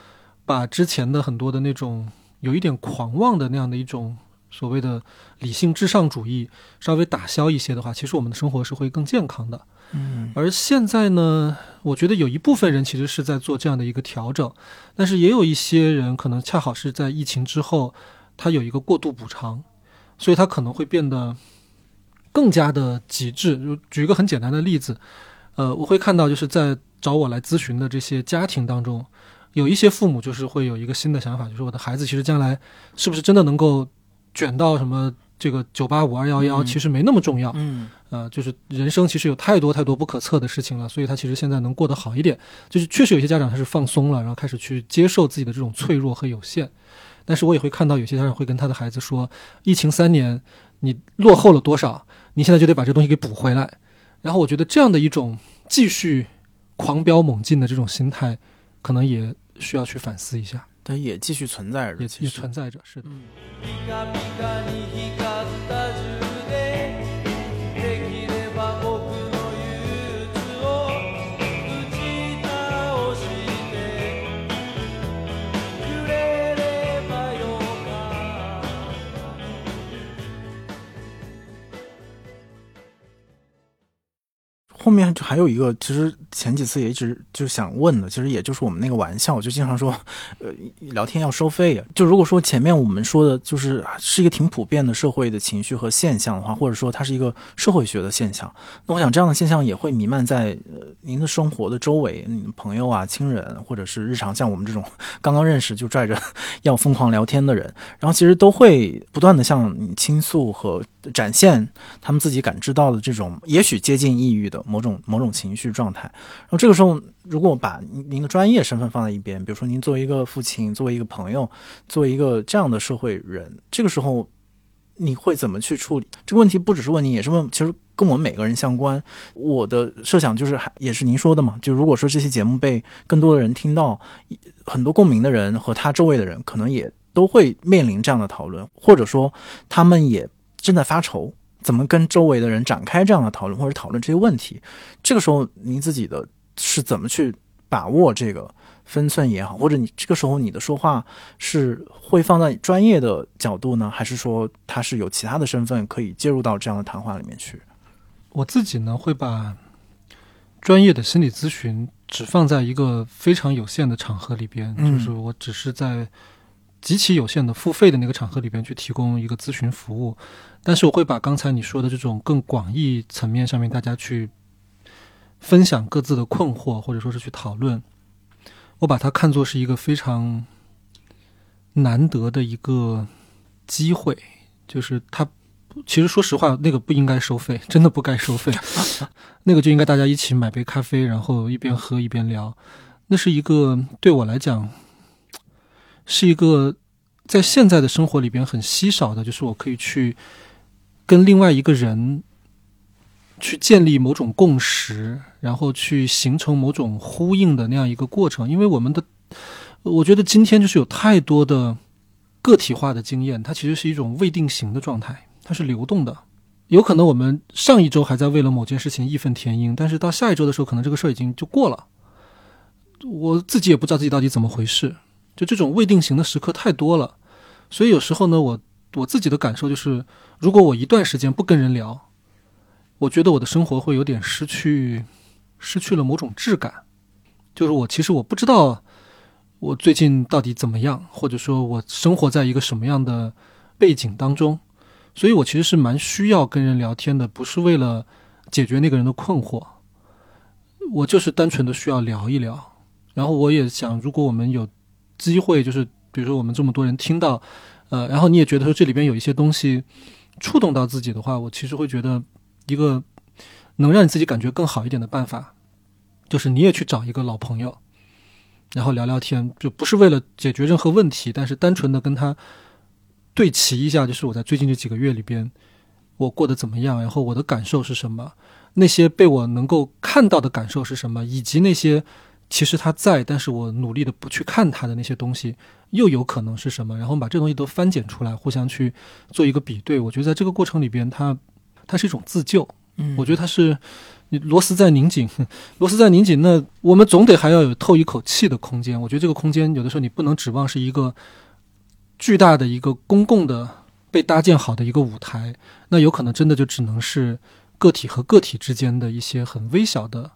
[0.45, 4.17] 把之前的很多的那种有一点狂妄的那样的一种
[4.51, 5.03] 所谓的
[5.39, 6.49] 理性至上主义
[6.81, 9.61] 稍微打消一些的话，其实我们的生活是会更健康的。
[9.93, 14.53] 嗯而现在呢，我觉得有一部分人其实是在做这样的一个调整，
[14.95, 17.93] 但是也有一些人可能恰好是在疫情之后，
[18.37, 19.63] 他有一个过度补偿，
[20.17, 21.37] 所以他可能会变得
[22.33, 23.57] 更加的极致。
[23.59, 24.97] 就举一个很简单的例子，
[25.57, 29.05] 呃，我会看到就是在找我来咨询的这些家庭当中，
[29.55, 32.59] 有一些父母就是会有一个新的想法，就是我的孩子其实将来
[32.95, 33.89] 是不是真的能够
[34.33, 37.51] 卷到什么这个九八五二幺幺，嗯其实没那么重要。
[37.57, 42.39] 嗯呃，就是人生其实有太多太多不可测的事情了，所以他其实现在能过得好一点，
[42.69, 46.71] 就是确实有些家长他是放松了，然后开始去接受自己的这种脆弱和有限。
[47.25, 49.31] 但是我也会看到有些家长会跟他的孩子说，
[49.63, 50.43] 疫情三年
[50.81, 52.05] 你落后了多少，
[52.35, 53.79] 你现在就得把这个东西给补回来。
[54.23, 55.39] 然后我觉得这样的一种
[55.69, 56.27] 继续
[56.77, 58.37] 狂飙猛进的这种心态，
[58.83, 62.81] 可能也需要去反思一下，它也继续存在着，也也存在着。
[62.85, 63.09] 是的。
[63.63, 63.69] ピ
[84.83, 89.95] 后面就还有一个，其实前几次也一直就想问的，其实也就是我们那个玩笑，就经常说，
[90.39, 90.51] 呃，
[90.81, 91.85] 聊天要收费呀。
[91.95, 98.51] 就如果说前面我们说的，就是是一个挺普遍的社会的情绪和现象的话，或者说它是一个社会学的现象，
[98.87, 102.27] 那我想这样的现象也会弥漫在呃您的生活的周围，
[102.57, 104.83] 朋友啊、亲人，或者是日常像我们这种
[105.21, 106.21] 刚刚认识就拽着
[106.63, 107.65] 要疯狂聊天的人，
[107.99, 110.83] 然后其实都会不断的向你倾诉和
[111.15, 111.69] 展现
[112.01, 116.03] 他们自己感知到的这种也许接近抑郁的某种某种情绪状态。
[116.03, 121.51] 然后这个时候，如果把您的专业身份放在一边，比如说您作为一个父亲，作为一个朋友，
[121.89, 124.29] 作为一个这样的社会人，这个时候
[124.97, 126.59] 你会怎么去处理这个问题？
[126.59, 129.03] 不只是问您，也是问，其实跟我们每个人相关。
[129.35, 133.99] 我的设想就是，还也是您说的嘛，就如果说这期节目被更多的人听到，
[134.67, 139.33] 很多共鸣的人和他周围的人，可能也都会面临这样的讨论，或者说
[139.69, 140.29] 他们也
[140.61, 141.33] 正在发愁，
[141.63, 144.61] 怎么跟周围的人展开这样的讨论，或者讨论这些问题。
[145.03, 146.27] 这个时候，您自己的
[146.57, 147.35] 是怎么去
[147.69, 148.53] 把握这个
[148.85, 151.05] 分寸也好，或者你这个时候你的说话
[151.39, 157.61] 是会放在专业的角度呢，还是说他是有其他的身份可以介入到这样的谈话里面去？
[158.31, 159.57] 我自己呢会把
[160.61, 166.07] 专业的心理咨询只放在一个非常有限的场合里边，嗯就是我只是在
[166.81, 170.17] 极其有限的付费的那个场合里边去提供一个咨询服务，
[170.63, 174.31] 但是我会把刚才你说的这种更广义层面上面大家去
[175.39, 177.83] 分享各自的困惑，或者说是去讨论，
[178.79, 180.45] 我把它看作是一个非常
[181.75, 183.07] 难得的一个
[183.67, 184.17] 机会，
[184.67, 185.29] 就是它
[185.87, 188.53] 其实说实话，那个不应该收费，真的不该收费。
[189.45, 192.57] 那个就应该大家一起买杯咖啡，然后一边喝一边聊。
[193.07, 194.69] 那是一个对我来讲，
[196.07, 196.75] 是一个
[197.27, 200.17] 在现在的生活里边很稀少的，就是我可以去
[201.07, 202.23] 跟另外一个人
[203.39, 208.49] 去建立某种共识，然后去形成某种呼应的那样一个过程。
[208.49, 209.03] 因为我们的，
[209.83, 211.77] 我觉得今天就是有太多的
[212.43, 215.29] 个体化的经验，它其实是一种未定型的状态。
[215.43, 216.17] 它是流动的，
[216.69, 221.87] 有可能我们上一周还在为了某件事情义愤填膺，但是到下一周的时候，可能这个事儿已经就过了。
[223.05, 224.95] 我自己也不知道自己到底怎么回事，
[225.41, 227.17] 就这种未定型的时刻太多了，
[227.71, 228.61] 所以有时候呢，我
[228.97, 230.05] 我自己的感受就是，
[230.39, 232.09] 如果我一段时间不跟人聊，
[232.99, 235.07] 我觉得我的生活会有点失去
[235.59, 236.83] 失去了某种质感，
[237.55, 238.83] 就是我其实我不知道
[239.61, 243.33] 我最近到底怎么样，或者说我生活在一个什么样的
[243.79, 244.61] 背景当中。
[245.15, 248.05] 所以我其实是蛮需要跟人聊天的，不是为了
[248.51, 249.67] 解决那个人的困惑，
[250.93, 252.77] 我就是单纯的需要聊一聊。
[253.15, 254.69] 然后我也想，如果我们有
[255.21, 257.41] 机会，就是比如说我们这么多人听到，
[257.91, 259.85] 呃，然后你也觉得说这里边有一些东西
[260.41, 262.23] 触动到自己的话，我其实会觉得
[262.67, 263.03] 一个
[263.77, 265.55] 能让你自己感觉更好一点的办法，
[266.29, 267.79] 就是你也去找一个老朋友，
[268.75, 272.37] 然后聊聊天，就不是为了解决任何问题，但是单纯的跟他。
[273.33, 275.51] 对齐一下，就是我在最近这几个月里边，
[276.17, 278.33] 我过得怎么样，然后我的感受是什么，
[278.75, 282.03] 那些被我能够看到的感受是什么，以及那些
[282.51, 285.57] 其实它在，但是我努力的不去看它的那些东西，
[285.91, 286.99] 又有可能是什么？
[286.99, 288.93] 然后把这东西都翻检出来，互相去
[289.31, 289.99] 做一个比对。
[289.99, 291.39] 我觉得在这个过程里边，它
[291.87, 292.69] 它是一种自救。
[292.97, 293.79] 嗯我觉得它是
[294.29, 295.27] 螺丝在拧紧，
[295.79, 299.01] 螺丝在拧紧，那我们总得还要有透一口气的空间。
[299.01, 301.15] 我觉得这个空间有的时候你不能指望是一个。
[302.23, 303.67] 巨大的一个公共的
[304.11, 305.55] 被搭建好的一个舞台，
[305.89, 307.39] 那有可能真的就只能是
[307.79, 310.33] 个体和个体之间的一些很微小的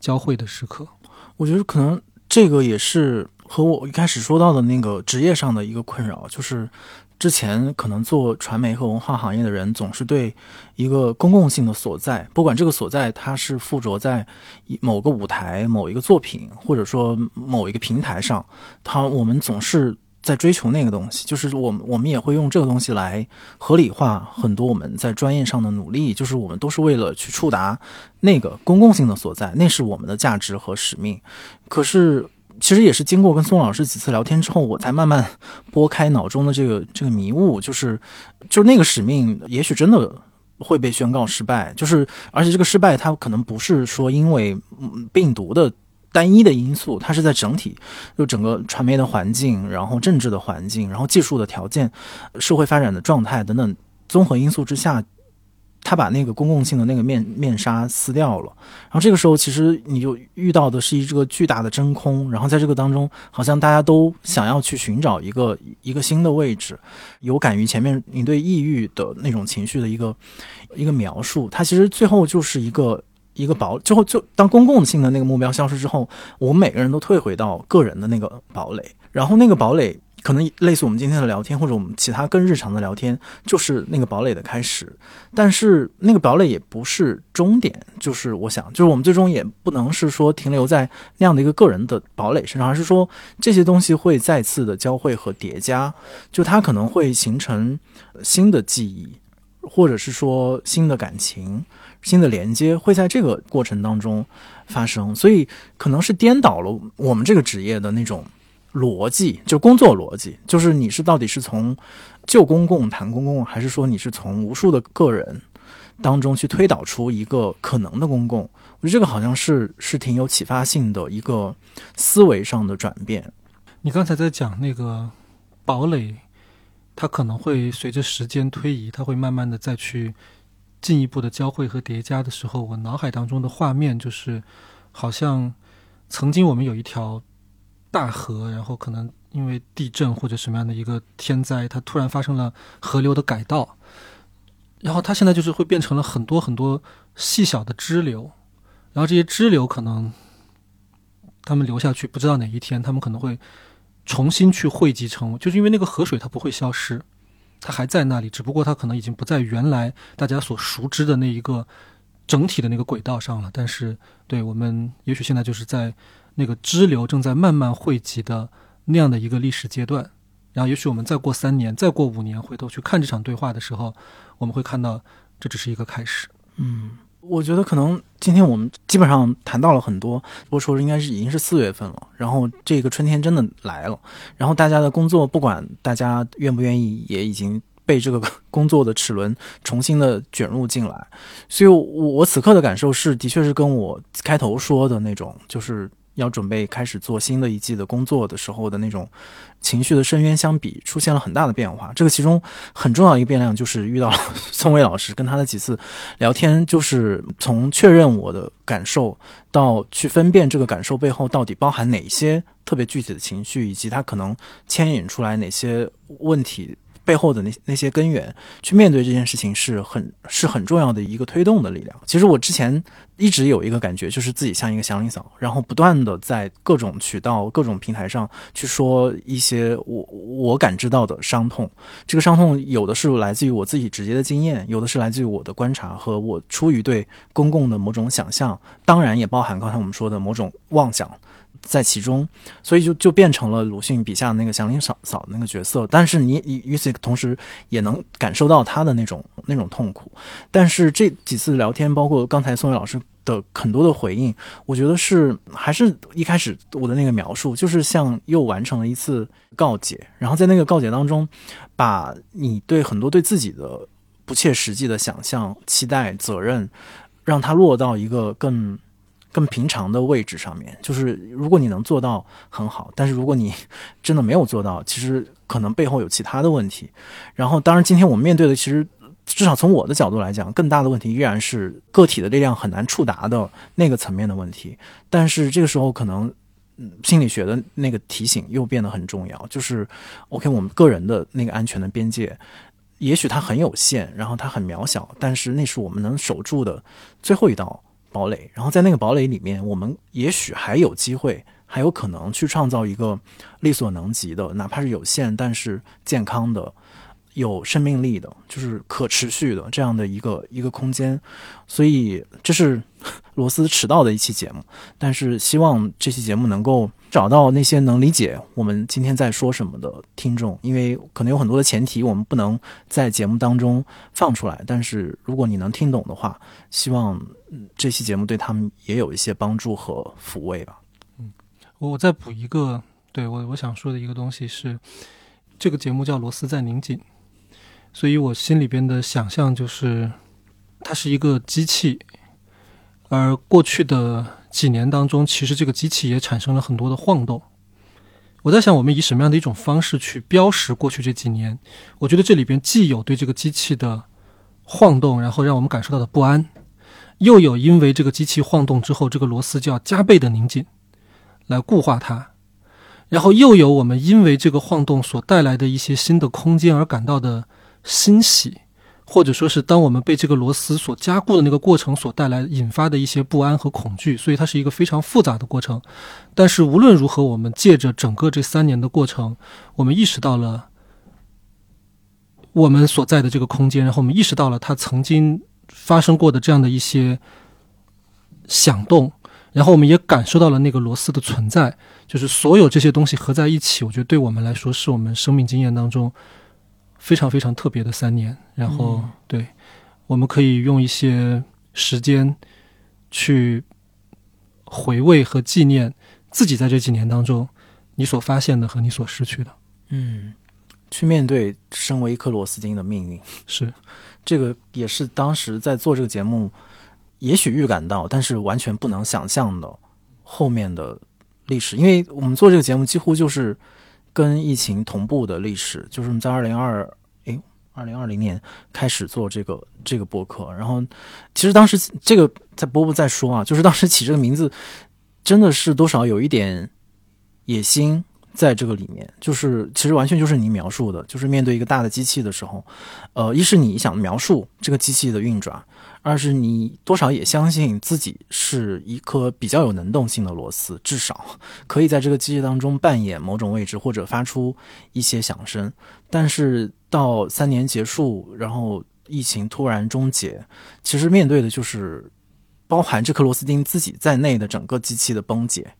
[0.00, 0.88] 交汇的时刻。
[1.38, 6.68] 我觉得可能这个也是和我一开始说到的那个职业上的一个困扰，就是
[7.18, 10.34] 之前可能做传媒和文化行业的人，总是对
[10.74, 14.26] 一个公共性的所在，不管这个所在它是附着在
[14.80, 18.44] 某个舞台、某一个作品，或者说某一个平台上，
[18.84, 19.96] 它我们总是。
[20.28, 23.26] 在追求那个东西，就是我们我们也会用这个东西来
[23.56, 27.78] 合理化很多我们在专业上的努力，就是我们都是为了去触达
[28.20, 31.18] 那个公共性的所在，那是我们的价值和使命。
[31.66, 32.28] 可是，
[32.60, 35.24] 其实也是经过跟宋老师几次聊天之后，我才慢慢
[35.72, 37.98] 拨开脑中的这个这个迷雾，就是
[38.50, 40.14] 就那个使命，也许真的
[40.58, 44.54] 会被宣告失败，就是而且这个失败，它可能不是说因为
[45.10, 45.72] 病毒的。
[46.10, 47.76] 单一的因素，它是在整体，
[48.16, 51.90] 就整个传媒的环境，然后政治的环境，然后技术的条件、
[52.38, 53.76] 社会发展的状态等等
[54.08, 55.04] 综合因素之下，
[55.82, 58.52] 它把那个公共性的那个面面纱撕掉了。
[58.84, 62.30] 然后这个时候，其实你就遇到的是一个巨大的真空。
[62.30, 66.78] 然后在这个当中，好像大家都想要去寻找一个一个新的位置。
[67.20, 70.16] 有感于前面你对抑郁的那种情绪的一个
[70.74, 73.02] 一个描述，它其实最后就是一个。
[73.38, 76.08] 一个堡之后，就当公共性的那个目标消失之后，
[76.38, 84.92] 我们每个人都退回到个人的那个堡垒，然后那个堡垒可能类似我们今天的聊天，或者我们其他更日常的聊天，就是那个堡垒的开始。
[85.32, 93.08] 但是那个堡垒也不是终点，就是我想，就是我们最终也不能是说停留在那样的一个个人的堡垒身上，而是说
[93.40, 95.94] 这些东西会再次的交汇和叠加，
[96.32, 97.78] 就它可能会形成
[98.24, 99.08] 新的记忆，
[99.62, 101.64] 或者是说新的感情。
[102.02, 104.24] 新的连接会在这个过程当中
[104.66, 105.46] 发生，所以
[105.76, 108.24] 可能是颠倒了我们这个职业的那种
[108.72, 111.76] 逻辑，就工作逻辑，就是你是到底是从
[112.26, 115.42] 旧公共谈公共，还是说你是从无数的个人
[116.00, 118.48] 当中去推导出一个可能的公共？
[118.80, 121.54] 我觉得这个好像是是挺有启发性的一个
[121.96, 123.32] 思维上的转变。
[123.82, 125.10] 你刚才在讲那个
[125.64, 126.14] 堡垒，
[126.94, 130.14] 它可能会随着时间推移，它会慢慢的再去。
[130.80, 134.42] 进一步的交汇和叠加的时候，我脑海当中的画面就是，
[134.92, 135.54] 好像
[136.08, 137.22] 曾经我们有一条
[137.90, 143.76] 大河，然后可能因为地震或者什么样的一个天灾，它突然发生了河流的改道，
[144.80, 146.82] 然后它现在就是会变成了很多很多
[147.16, 148.30] 细小的支流，
[148.92, 150.12] 然后这些支流可能
[151.42, 153.38] 他们流下去，不知道哪一天他们可能会
[154.06, 157.02] 重新去汇集成，就是因为那个河水它不会消失。
[157.60, 161.66] 它还在那里，只不过它可能已经不在原来大家所熟知的那一个
[162.26, 163.50] 整体的那个轨道上了。
[163.52, 165.94] 但是，对我们也许现在就是在
[166.36, 168.48] 那个支流正在慢慢汇集的
[168.84, 170.10] 那样的一个历史阶段。
[170.52, 173.94] 然后，也许我们再过三年、再过五年，回头去看这场对话的时候，
[174.38, 175.00] 我们会看到
[175.38, 176.28] 这只是一个开始。
[176.56, 183.98] 嗯，我觉得可能今天我们基本上谈到了很多，播出应该是已经是四月份了，然后这个春天真的来了，
[184.36, 188.20] 然后大家的工作不管大家愿不愿意，也已经被这个
[188.50, 189.34] 工作的齿轮
[189.64, 191.06] 重新的卷入进来，
[191.48, 199.08] 所以我我此刻的感受是，的确是跟我开头说的那种，就是要准备开始做新的一季的工作的时候的那种
[199.60, 201.92] 情绪的深渊相比，出现了很大的变化。
[201.94, 202.40] 这个其中
[202.72, 204.16] 很重要一个变量就是遇到了
[204.52, 205.78] 宋伟老师，跟他的几次
[206.18, 209.16] 聊天，就是从确认我的感受
[209.50, 214.36] 到去分辨这个感受背后到底包含哪些特别具体的情绪，以及它可能
[214.66, 215.88] 牵引出来哪些
[216.18, 216.76] 问题。
[217.08, 221.96] 背后的那那些根源，去面对这件事情是很是很重要的一个推动的力量。
[222.04, 222.84] 其实我之前
[223.16, 231.70] 一直有一个感觉，就是自己像一个祥林嫂，然后不断的在各种渠道、各种平台上去说一些我我感知到的伤痛。
[232.06, 241.10] 这个伤痛有的是来自于我自己直接的经验，有的是来自于我的观察和我出于对公共的某种想象，当然也包含刚才我们说的某种妄想。
[241.62, 242.28] 在其中，
[242.62, 245.86] 所以就就变成了鲁迅笔下那个祥林嫂嫂那个角色。
[245.88, 247.36] 但是你你与此同时
[247.68, 250.10] 也能感受到他的那种那种痛苦。
[250.50, 254.34] 但是这几次聊天，包括刚才宋伟老师的很多的回应，
[254.66, 260.06] 我觉得是还是一开始我的那个描述，就是像又完成了一次告解。
[260.18, 261.28] 然后在那个告解当中，
[261.76, 263.86] 把你对很多对自己的
[264.24, 266.68] 不切实际的想象、期待、责任，
[267.24, 268.78] 让它落到一个更。
[269.32, 273.52] 更平常的位置上面，就是如果你能做到很好，但是如果你
[274.02, 276.90] 真的没有做到，其实可能背后有其他的问题。
[277.34, 278.86] 然后，当然今天我们面对的，其实
[279.26, 284.76] 至少从我的角度来讲，更大的问题依然是个体的力量很难触达的那个层面的问题。
[285.10, 286.32] 但是这个时候，可能，
[287.02, 289.86] 心理学的那个提醒又变得很重要，就是
[290.30, 292.36] OK，我们个人的那个安全的边界，
[292.98, 296.82] 也许它很有限，然后它很渺小，但是那是我们能守住的
[297.22, 297.82] 最后一道。
[298.10, 303.18] 堡垒，然后在那个堡垒里面，我们也许还有机会，还有可能去创造一个
[303.60, 306.72] 力所能及的，哪怕是有限但是健康的、
[307.34, 311.20] 有生命力的，就是可持续的这样的一个 一个空间。
[311.66, 312.82] 所以这是
[313.34, 314.64] 罗斯迟到的一期节目，
[314.96, 322.58] 但是希望这期节目能够找到那些能理解我们今天在说什么的听众，因为可能有很多的前提我们不能
[322.88, 326.40] 在节目当中放出来，但是如果你能听懂的话，
[326.70, 327.20] 希望。
[327.74, 330.80] 这期节目对他们也有一些帮助和抚慰吧。
[331.18, 331.32] 嗯，
[331.78, 334.78] 我再补一个，对我我想说的一个东西是，
[335.58, 336.98] 这个节目叫《螺丝在拧紧》，
[337.90, 340.12] 所以我心里边的想象就是，
[340.80, 341.98] 它是一个机器，
[343.08, 347.42] 而过去的几年当中，其实这个机器也产生了很多的晃动。
[348.42, 351.58] 我在想，我们以什么样的一种方式去标识过去这几年？
[351.98, 354.04] 我觉得这里边既有对这个机器的
[354.62, 356.48] 晃动，然后让我们感受到的不安。
[357.18, 360.64] 又有因为这个机器晃动之后，这个螺丝就要加倍的拧紧，
[361.48, 362.30] 来固化它，
[363.08, 367.48] 然后又有我们因为这个晃动所带来的一些新的空间而感到的
[367.82, 368.58] 欣喜，
[369.10, 375.80] 或者说是当我们被这个螺丝所加固的那个过程所带来引发的一些不安和恐惧，所以它是一个非常复杂的过程。
[376.34, 379.36] 但是无论如何，我们借着整个这三年的过程，
[379.76, 380.68] 我们意识到了
[382.52, 385.40] 我们所在的这个空间，然后我们意识到了它曾经。
[385.70, 387.20] 发生过的这样的一些
[388.46, 389.12] 响动，
[389.52, 391.76] 然后我们也感受到了那个螺丝的存在，
[392.06, 396.10] 就是所有这些东西合在一起，我觉得对我们来说是我们生命经验当中
[396.98, 398.36] 非常非常特别的三年。
[398.54, 399.46] 然后，对，
[400.06, 401.42] 我们可以用一些
[401.72, 402.36] 时间
[403.10, 403.62] 去
[404.64, 405.94] 回味和纪念
[406.30, 407.48] 自己在这几年当中
[407.94, 409.50] 你所发现的和你所失去的。
[409.88, 410.34] 嗯，
[410.90, 413.72] 去面对身为一颗螺丝钉的命运是。
[414.24, 416.50] 这个也是当时在做这个节目，
[417.20, 419.78] 也许预感到，但是完全不能想象的
[420.22, 420.98] 后面的
[421.46, 421.78] 历史。
[421.78, 423.56] 因为我们做这个节目几乎就是
[424.18, 426.82] 跟疫情同步的历史，就是我们在二零二
[427.26, 427.40] 哎
[427.72, 428.40] 二零二零年
[428.72, 430.52] 开始做这个这个播客。
[430.54, 430.82] 然后
[431.36, 434.50] 其实当时这个在波波在说啊，就是当时起这个名字
[435.22, 436.68] 真的是多少有一点
[437.44, 438.04] 野心。
[438.34, 442.64] 在这个里面，就是其实完全就是你描述的，就是面对一个大的机器的时候，
[443.14, 445.60] 呃，一是你想描述这个机器的运转，
[446.02, 451.24] 二是你多少也相信自己是一颗比较有能动性的螺丝，至少
[451.66, 454.56] 可以在这个机器当中扮演某种位置或者发出
[454.92, 455.72] 一些响声。
[456.10, 460.44] 但是到三年结束，然后疫情突然终结，
[460.82, 462.10] 其实面对的就是
[462.66, 465.70] 包含这颗螺丝钉自己在内的整个机器的崩解。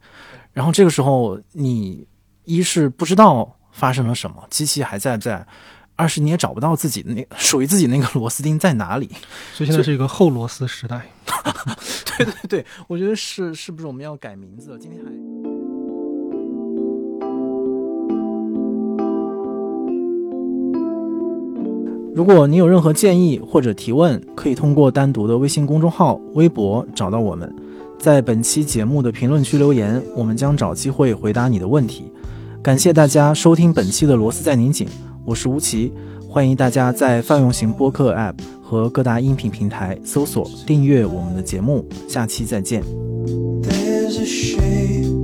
[0.53, 2.07] 然后这个时候你。
[2.49, 5.47] 一是不知道发生了什么，机器还在不在；
[5.99, 9.11] 二是你也找不到自己那属于自己那个螺丝钉在哪里。
[9.53, 11.11] 所以现在是一个后螺丝时代。
[12.17, 14.79] 对对对，我觉得是是不是我们要改名字了？
[14.79, 15.11] 今天还，
[22.15, 27.53] 如果你有任何建议或者提问，可以通过单独的微信公众号、微博找到我们。
[27.99, 32.13] 在本期节目的评论区留言，我们将找机会回答你的问题。
[32.63, 34.87] 感谢大家收听本期的《螺丝在拧紧》，
[35.29, 35.93] 我是吴奇，
[36.27, 38.33] 欢迎大家在泛用型播客 App
[38.63, 42.83] 和各大音频平台搜索订阅我们的节目，下期再见。
[43.63, 45.18] There's a shade